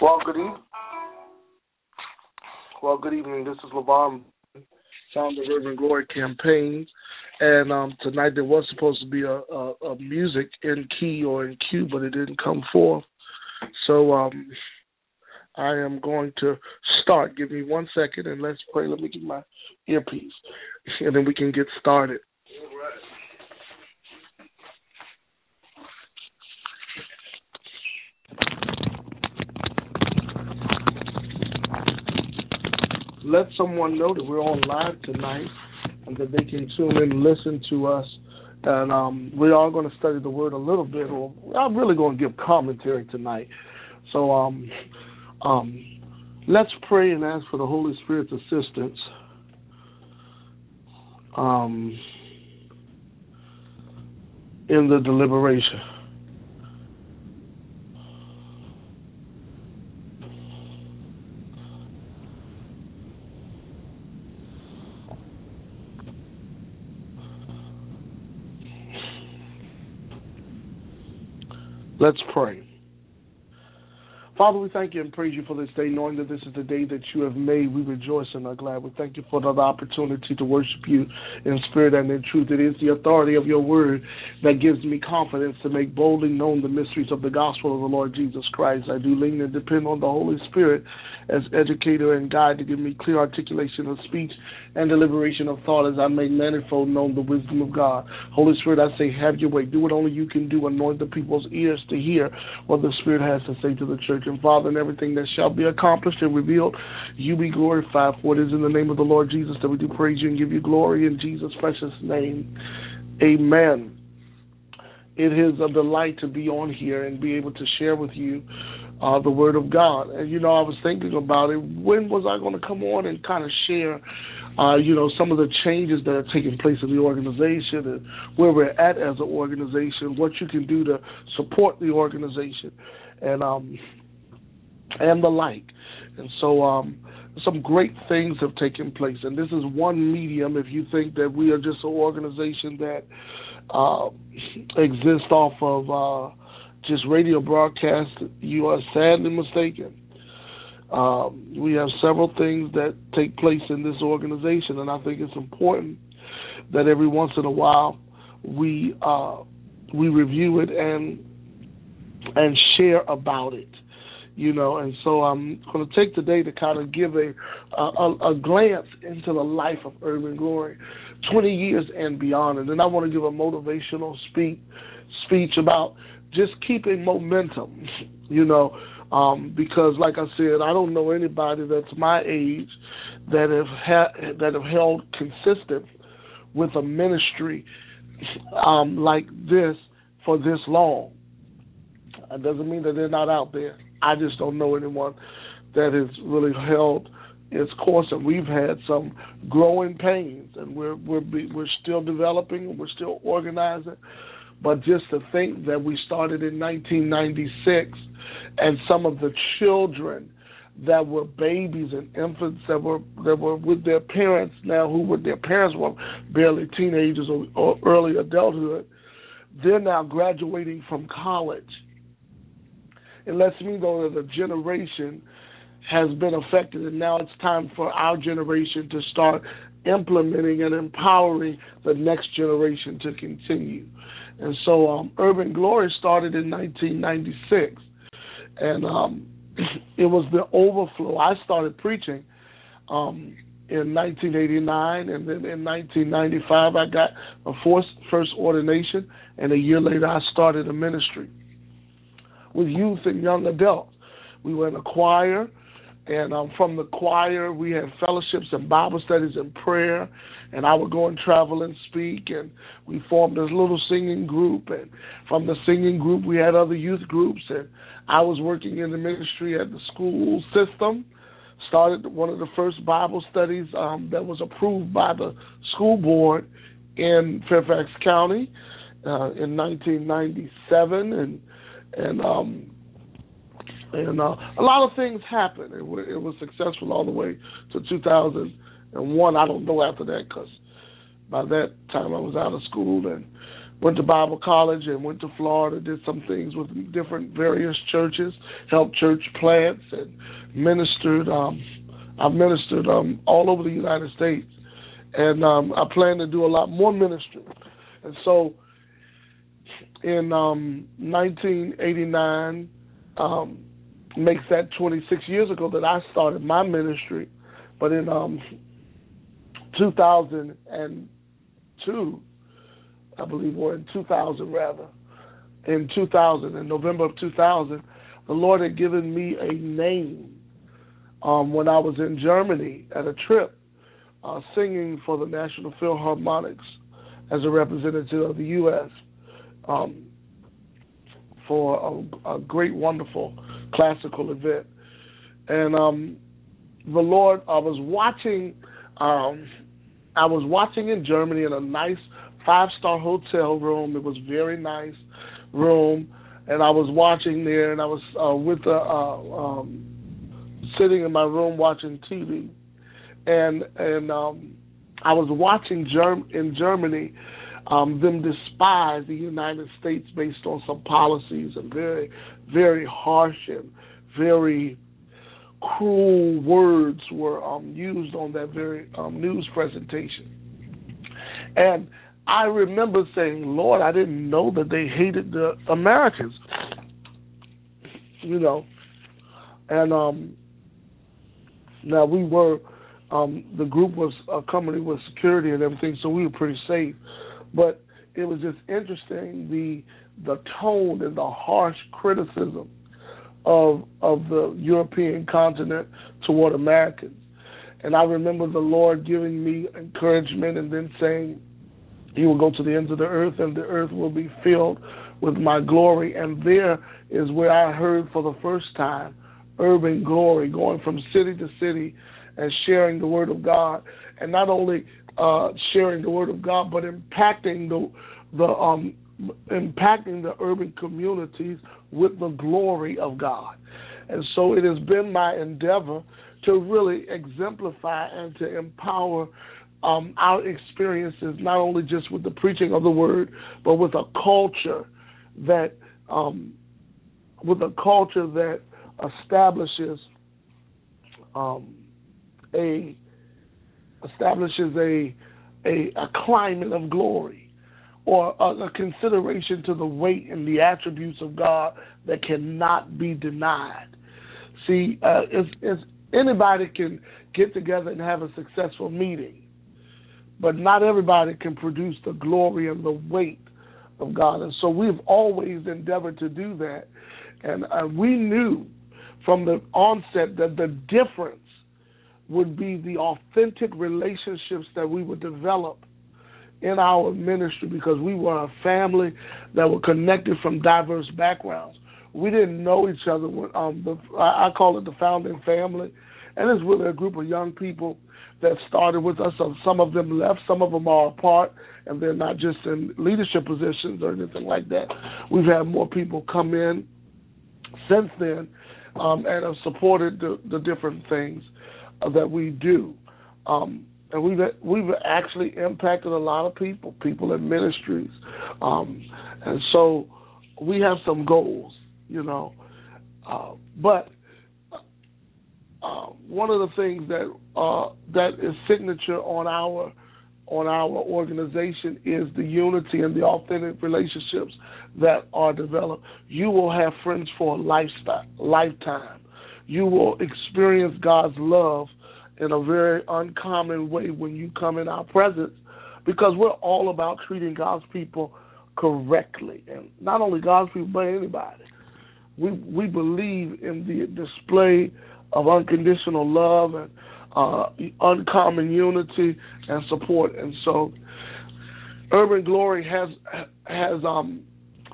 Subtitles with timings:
[0.00, 0.56] Well, good evening.
[2.80, 3.42] Well, good evening.
[3.42, 4.22] This is LaVaughn,
[5.12, 6.86] founder of Urban Glory Campaign.
[7.40, 11.46] And um, tonight there was supposed to be a, a, a music in key or
[11.46, 13.02] in cue, but it didn't come forth.
[13.88, 14.46] So um,
[15.56, 16.54] I am going to
[17.02, 17.36] start.
[17.36, 18.86] Give me one second and let's pray.
[18.86, 19.42] Let me get my
[19.88, 20.32] earpiece,
[21.00, 22.20] and then we can get started.
[33.28, 35.46] Let someone know that we're on live tonight
[36.06, 38.06] and that they can tune in and listen to us.
[38.64, 41.94] And um, we are going to study the word a little bit, or I'm really
[41.94, 43.48] going to give commentary tonight.
[44.12, 44.70] So um,
[45.42, 46.00] um,
[46.48, 48.98] let's pray and ask for the Holy Spirit's assistance.
[51.36, 51.96] Um,
[54.68, 55.97] in the deliberation.
[72.00, 72.67] Let's pray.
[74.38, 76.62] Father, we thank you and praise you for this day, knowing that this is the
[76.62, 77.74] day that you have made.
[77.74, 78.84] We rejoice and are glad.
[78.84, 81.06] We thank you for another opportunity to worship you
[81.44, 82.48] in spirit and in truth.
[82.52, 84.00] It is the authority of your word
[84.44, 87.88] that gives me confidence to make boldly known the mysteries of the gospel of the
[87.88, 88.88] Lord Jesus Christ.
[88.88, 90.84] I do lean and depend on the Holy Spirit
[91.28, 94.30] as educator and guide to give me clear articulation of speech
[94.76, 98.06] and deliberation of thought as I make manifold known the wisdom of God.
[98.32, 99.64] Holy Spirit, I say, have your way.
[99.64, 100.68] Do what only you can do.
[100.68, 102.30] Anoint the people's ears to hear
[102.68, 104.26] what the Spirit has to say to the church.
[104.28, 106.76] And Father, in everything that shall be accomplished and revealed,
[107.16, 108.14] you be glorified.
[108.22, 110.28] For it is in the name of the Lord Jesus that we do praise you
[110.28, 112.56] and give you glory in Jesus' precious name.
[113.22, 113.98] Amen.
[115.16, 118.42] It is a delight to be on here and be able to share with you
[119.02, 120.10] uh, the Word of God.
[120.10, 121.56] And, you know, I was thinking about it.
[121.56, 124.00] When was I going to come on and kind of share
[124.58, 128.06] uh, you know, some of the changes that are taking place in the organization and
[128.36, 130.98] where we're at as an organization, what you can do to
[131.36, 132.72] support the organization,
[133.22, 133.78] and um,
[134.98, 135.64] and the like.
[136.16, 136.98] And so, um,
[137.44, 140.56] some great things have taken place, and this is one medium.
[140.56, 143.04] If you think that we are just an organization that
[143.70, 144.10] uh,
[144.82, 146.34] exists off of uh,
[146.86, 148.10] just radio broadcast,
[148.40, 149.94] you are sadly mistaken.
[150.90, 155.36] Um, we have several things that take place in this organization, and I think it's
[155.36, 155.98] important
[156.72, 157.98] that every once in a while
[158.42, 159.42] we uh,
[159.92, 161.24] we review it and
[162.34, 163.68] and share about it.
[164.38, 167.34] You know, and so I'm going to take today to kind of give a,
[167.76, 170.78] a a glance into the life of Urban Glory,
[171.32, 174.62] 20 years and beyond, and then I want to give a motivational speak
[175.26, 175.96] speech about
[176.32, 177.84] just keeping momentum.
[178.28, 178.78] You know,
[179.10, 182.68] um, because, like I said, I don't know anybody that's my age
[183.32, 185.84] that have ha- that have held consistent
[186.54, 187.64] with a ministry
[188.64, 189.74] um, like this
[190.24, 191.10] for this long.
[192.30, 193.78] It doesn't mean that they're not out there.
[194.02, 195.14] I just don't know anyone
[195.74, 197.08] that has really held
[197.50, 199.16] its course, and we've had some
[199.48, 201.22] growing pains, and we're we're
[201.54, 203.96] we're still developing, and we're still organizing.
[204.62, 207.96] But just to think that we started in 1996
[208.58, 210.30] and some of the children
[210.86, 215.16] that were babies and infants that were that were with their parents now who were
[215.16, 215.92] their parents were
[216.30, 218.86] barely teenagers or, or early adulthood
[219.62, 221.64] they're now graduating from college
[223.28, 225.22] it lets me know that a generation
[225.90, 229.42] has been affected and now it's time for our generation to start
[229.86, 233.86] implementing and empowering the next generation to continue
[234.40, 237.80] and so um, urban glory started in 1996
[238.60, 239.26] and um,
[239.96, 241.18] it was the overflow.
[241.18, 242.24] I started preaching
[242.88, 243.36] um,
[243.68, 247.10] in 1989, and then in 1995 I got
[247.46, 251.30] a first, first ordination, and a year later I started a ministry.
[252.58, 253.94] With youth and young adults.
[254.42, 255.48] We were in a choir,
[256.08, 260.08] and um, from the choir, we had fellowships and Bible studies and prayer.
[260.50, 262.30] And I would go and travel and speak.
[262.30, 262.50] And
[262.86, 264.70] we formed this little singing group.
[264.70, 264.90] And
[265.28, 267.42] from the singing group, we had other youth groups.
[267.50, 267.68] And
[268.08, 271.04] I was working in the ministry at the school system.
[271.68, 275.34] Started one of the first Bible studies um, that was approved by the
[275.74, 276.48] school board
[276.96, 278.50] in Fairfax County
[279.04, 281.40] uh, in 1997, and
[281.96, 282.70] and um,
[283.92, 285.72] and uh, a lot of things happened.
[285.72, 287.38] It, w- it was successful all the way
[287.72, 289.36] to 2001.
[289.36, 290.48] I don't know after that because
[291.30, 293.24] by that time I was out of school and
[293.80, 295.80] went to Bible college and went to Florida.
[295.80, 298.32] Did some things with different various churches,
[298.70, 300.12] helped church plants and
[300.54, 301.28] ministered.
[301.28, 301.62] Um,
[302.20, 304.48] I've ministered um, all over the United States,
[305.14, 307.44] and um, I plan to do a lot more ministry.
[308.04, 308.54] And so,
[310.02, 312.68] in um, 1989,
[313.16, 313.64] um,
[314.16, 317.28] makes that 26 years ago that I started my ministry.
[317.78, 318.40] But in um,
[319.78, 322.22] 2002,
[323.18, 324.86] I believe, or in 2000 rather,
[325.66, 327.82] in 2000, in November of 2000,
[328.26, 330.34] the Lord had given me a name
[331.22, 333.58] um, when I was in Germany at a trip
[334.24, 336.64] uh, singing for the National Philharmonics
[337.30, 338.90] as a representative of the U.S.
[339.68, 340.08] Um,
[341.48, 343.34] for a, a great, wonderful
[343.74, 344.66] classical event.
[345.48, 346.16] And um,
[346.84, 348.54] the Lord, I was watching,
[348.98, 349.48] um,
[350.14, 351.96] I was watching in Germany in a nice
[352.44, 353.96] five star hotel room.
[353.96, 354.94] It was very nice
[355.52, 356.12] room,
[356.46, 359.84] and I was watching there, and I was uh, with the uh, um,
[360.78, 362.48] sitting in my room watching TV,
[363.26, 364.54] and and um,
[365.02, 367.14] I was watching Germ- in Germany
[367.68, 372.10] um, them despise the United States based on some policies and very,
[372.52, 373.70] very harsh and
[374.18, 374.78] very
[375.60, 380.34] cruel words were um, used on that very um, news presentation.
[381.56, 381.88] And
[382.26, 386.34] I remember saying, Lord, I didn't know that they hated the Americans.
[388.22, 388.66] You know,
[389.68, 390.36] and um,
[391.84, 392.58] now we were
[393.10, 396.94] um, the group was accompanied with security and everything, so we were pretty safe.
[397.54, 397.80] But
[398.14, 399.82] it was just interesting the
[400.24, 402.68] the tone and the harsh criticism
[403.44, 405.88] of of the European continent
[406.26, 407.16] toward Americans.
[407.80, 411.40] And I remember the Lord giving me encouragement and then saying,
[412.14, 414.80] "You will go to the ends of the earth, and the earth will be filled
[415.20, 416.78] with my glory." And there
[417.10, 419.14] is where I heard for the first time
[419.60, 421.94] urban glory, going from city to city
[422.36, 423.82] and sharing the word of God,
[424.20, 424.84] and not only
[425.18, 427.90] uh, sharing the word of God, but impacting the
[428.36, 428.94] the um,
[429.50, 431.58] impacting the urban communities
[431.90, 433.56] with the glory of God.
[434.08, 436.02] And so it has been my endeavor
[436.44, 439.28] to really exemplify and to empower
[439.82, 443.30] um, our experiences, not only just with the preaching of the word,
[443.64, 444.86] but with a culture
[445.46, 445.72] that
[446.08, 446.54] um,
[447.44, 448.60] with a culture that
[449.22, 449.98] establishes
[451.34, 451.74] um,
[452.54, 452.96] a
[454.04, 455.14] establishes a,
[455.66, 457.50] a a climate of glory
[458.04, 461.74] or a, a consideration to the weight and the attributes of God
[462.06, 463.88] that cannot be denied.
[464.66, 465.82] See, uh, it's, it's
[466.12, 467.00] anybody can
[467.34, 469.42] get together and have a successful meeting,
[470.40, 473.40] but not everybody can produce the glory and the weight
[474.00, 474.40] of God.
[474.40, 476.88] And so we've always endeavored to do that.
[477.42, 478.66] And uh, we knew
[479.24, 481.40] from the onset that the difference
[482.28, 485.78] would be the authentic relationships that we would develop
[486.60, 489.12] in our ministry because we were a family
[489.54, 491.78] that were connected from diverse backgrounds.
[492.12, 493.26] We didn't know each other.
[493.56, 495.92] Um, the, I call it the founding family,
[496.36, 497.96] and it's really a group of young people
[498.42, 499.32] that started with us.
[499.38, 501.52] So some of them left, some of them are apart,
[501.86, 504.86] and they're not just in leadership positions or anything like that.
[505.30, 506.86] We've had more people come in
[507.88, 508.48] since then
[508.98, 511.42] um, and have supported the, the different things
[512.00, 512.94] that we do.
[513.46, 518.10] Um, and we've we've actually impacted a lot of people, people in ministries,
[518.62, 519.04] um,
[519.44, 520.06] and so
[520.60, 521.72] we have some goals,
[522.08, 522.54] you know.
[523.28, 524.08] Uh, but
[525.82, 529.92] uh, one of the things that uh, that is signature on our
[530.46, 534.54] on our organization is the unity and the authentic relationships
[535.00, 536.02] that are developed.
[536.28, 539.20] You will have friends for a lifestyle, lifetime.
[539.68, 541.86] You will experience God's love
[542.38, 545.52] in a very uncommon way when you come in our presence
[546.06, 548.32] because we're all about treating God's people
[548.76, 549.62] correctly.
[549.68, 551.64] And not only God's people, but anybody.
[552.38, 554.90] we we believe in the display
[555.34, 556.90] of unconditional love and
[557.36, 557.66] uh,
[558.00, 559.36] uncommon unity
[559.68, 560.34] and support.
[560.38, 560.92] And so,
[562.10, 563.10] Urban Glory has
[563.66, 564.44] has um,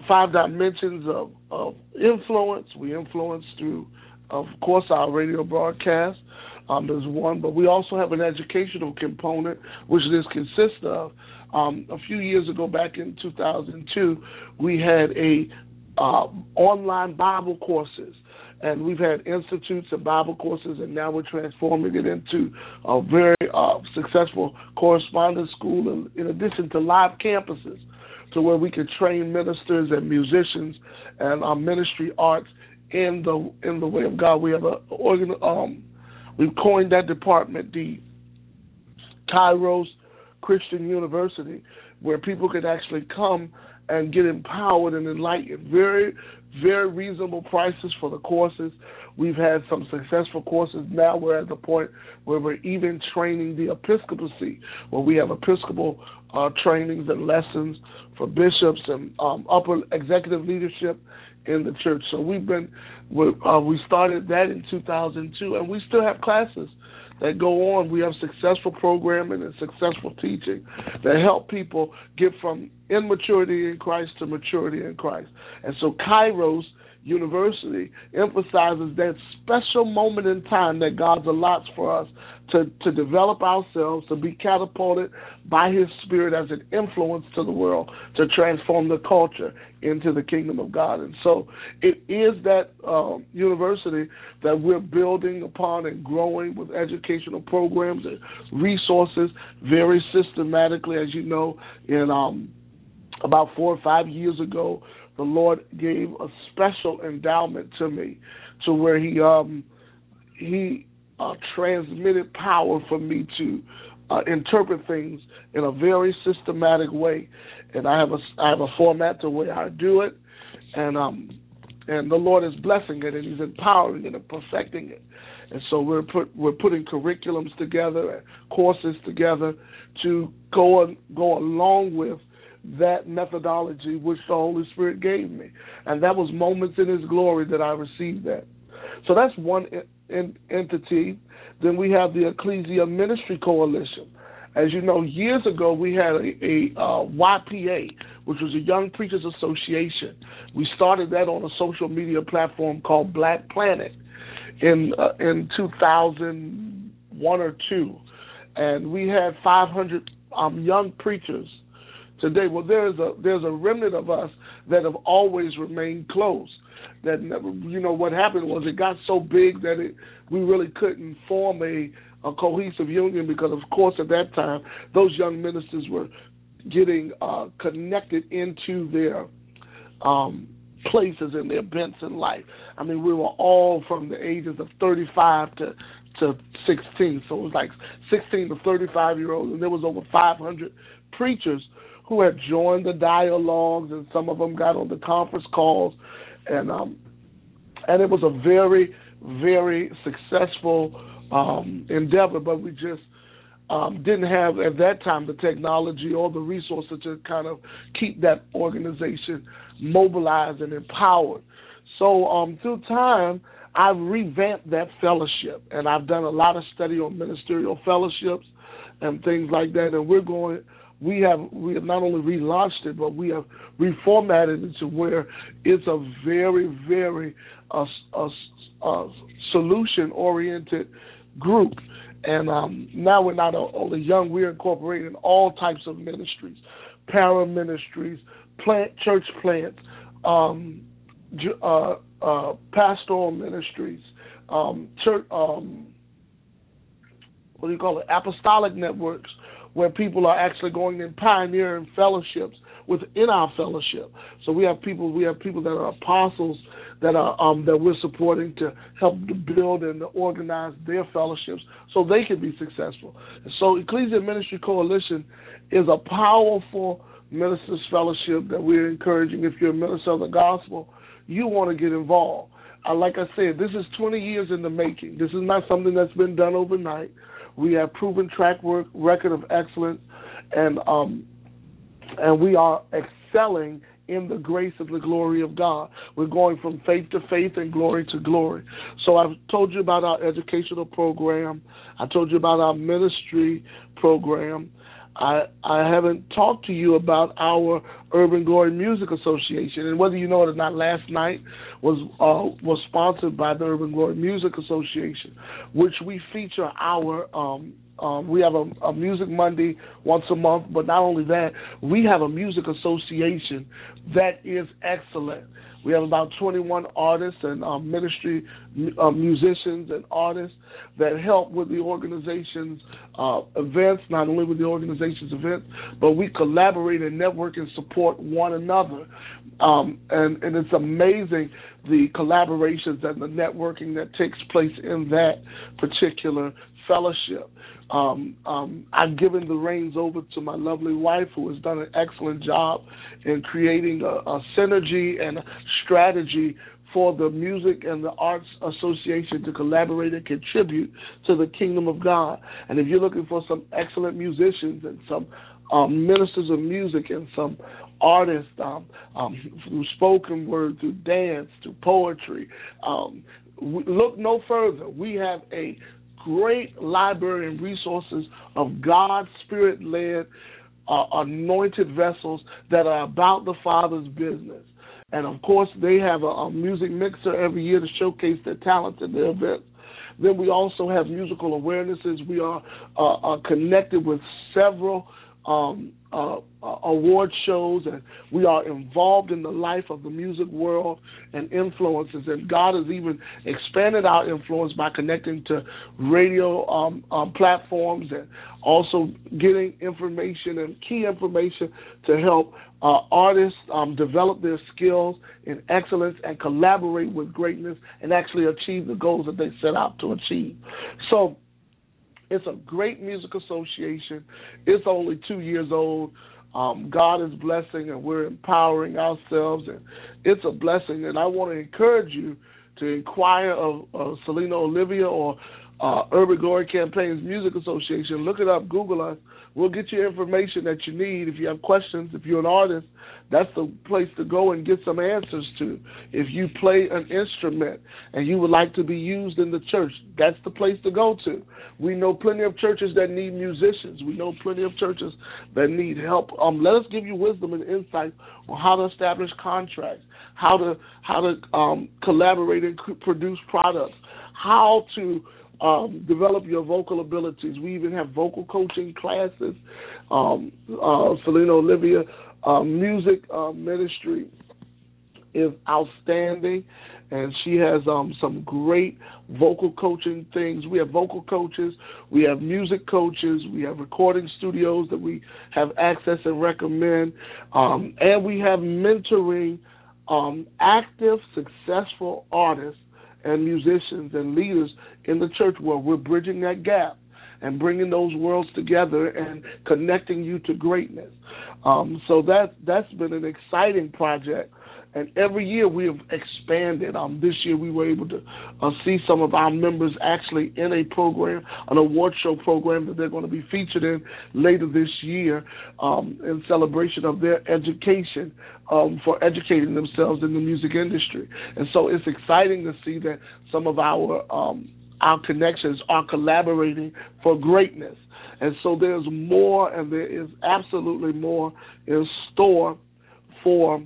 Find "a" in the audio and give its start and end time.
11.90-11.98, 15.16-15.48, 22.86-23.02, 34.62-34.76, 106.20-106.26, 115.64-115.72, 118.12-118.18, 118.60-118.66, 146.14-146.32, 146.42-146.72, 148.54-148.60, 151.44-151.48, 162.98-163.12, 163.44-163.50, 171.62-171.90, 172.26-172.32, 198.22-198.42, 216.24-216.30, 225.86-225.98, 265.88-265.98, 269.70-269.74, 308.54-308.64, 308.86-308.92, 310.30-310.36, 312.22-312.28, 344.02-344.30, 344.30-344.40, 345.38-345.44, 365.52-365.76, 376.22-376.26, 376.26-376.50, 412.46-412.56, 420.44-420.52, 500.72-500.84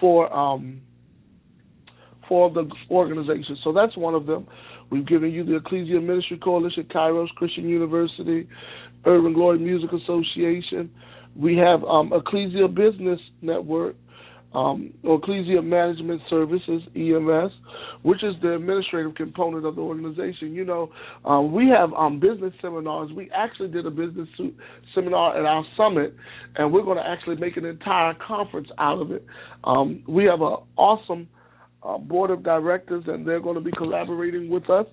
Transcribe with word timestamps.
for 0.00 0.32
um, 0.32 0.80
for 2.28 2.50
the 2.50 2.70
organization. 2.90 3.56
So 3.62 3.72
that's 3.72 3.96
one 3.96 4.14
of 4.14 4.26
them. 4.26 4.46
We've 4.90 5.06
given 5.06 5.30
you 5.30 5.44
the 5.44 5.56
Ecclesia 5.56 6.00
Ministry 6.00 6.38
Coalition, 6.38 6.84
Kairos 6.84 7.28
Christian 7.36 7.68
University, 7.68 8.48
Urban 9.06 9.32
Glory 9.32 9.58
Music 9.58 9.90
Association. 9.92 10.90
We 11.36 11.56
have 11.56 11.82
um, 11.84 12.12
Ecclesia 12.12 12.68
Business 12.68 13.20
Network, 13.42 13.96
um, 14.54 14.94
Ecclesia 15.02 15.62
Management 15.62 16.22
Services 16.30 16.82
(EMS), 16.94 17.52
which 18.02 18.22
is 18.22 18.34
the 18.40 18.54
administrative 18.54 19.14
component 19.14 19.66
of 19.66 19.76
the 19.76 19.82
organization. 19.82 20.54
You 20.54 20.64
know, 20.64 20.90
um, 21.24 21.52
we 21.52 21.68
have 21.68 21.92
um, 21.94 22.20
business 22.20 22.54
seminars. 22.62 23.10
We 23.12 23.30
actually 23.34 23.68
did 23.68 23.84
a 23.86 23.90
business 23.90 24.28
seminar 24.94 25.36
at 25.36 25.44
our 25.44 25.64
summit, 25.76 26.14
and 26.56 26.72
we're 26.72 26.84
going 26.84 26.98
to 26.98 27.06
actually 27.06 27.36
make 27.36 27.56
an 27.56 27.64
entire 27.64 28.14
conference 28.14 28.68
out 28.78 29.00
of 29.00 29.10
it. 29.10 29.26
Um, 29.64 30.04
we 30.06 30.24
have 30.24 30.40
an 30.40 30.56
awesome 30.76 31.28
uh, 31.82 31.98
board 31.98 32.30
of 32.30 32.42
directors, 32.42 33.04
and 33.06 33.26
they're 33.26 33.40
going 33.40 33.56
to 33.56 33.60
be 33.60 33.72
collaborating 33.72 34.48
with 34.48 34.70
us 34.70 34.86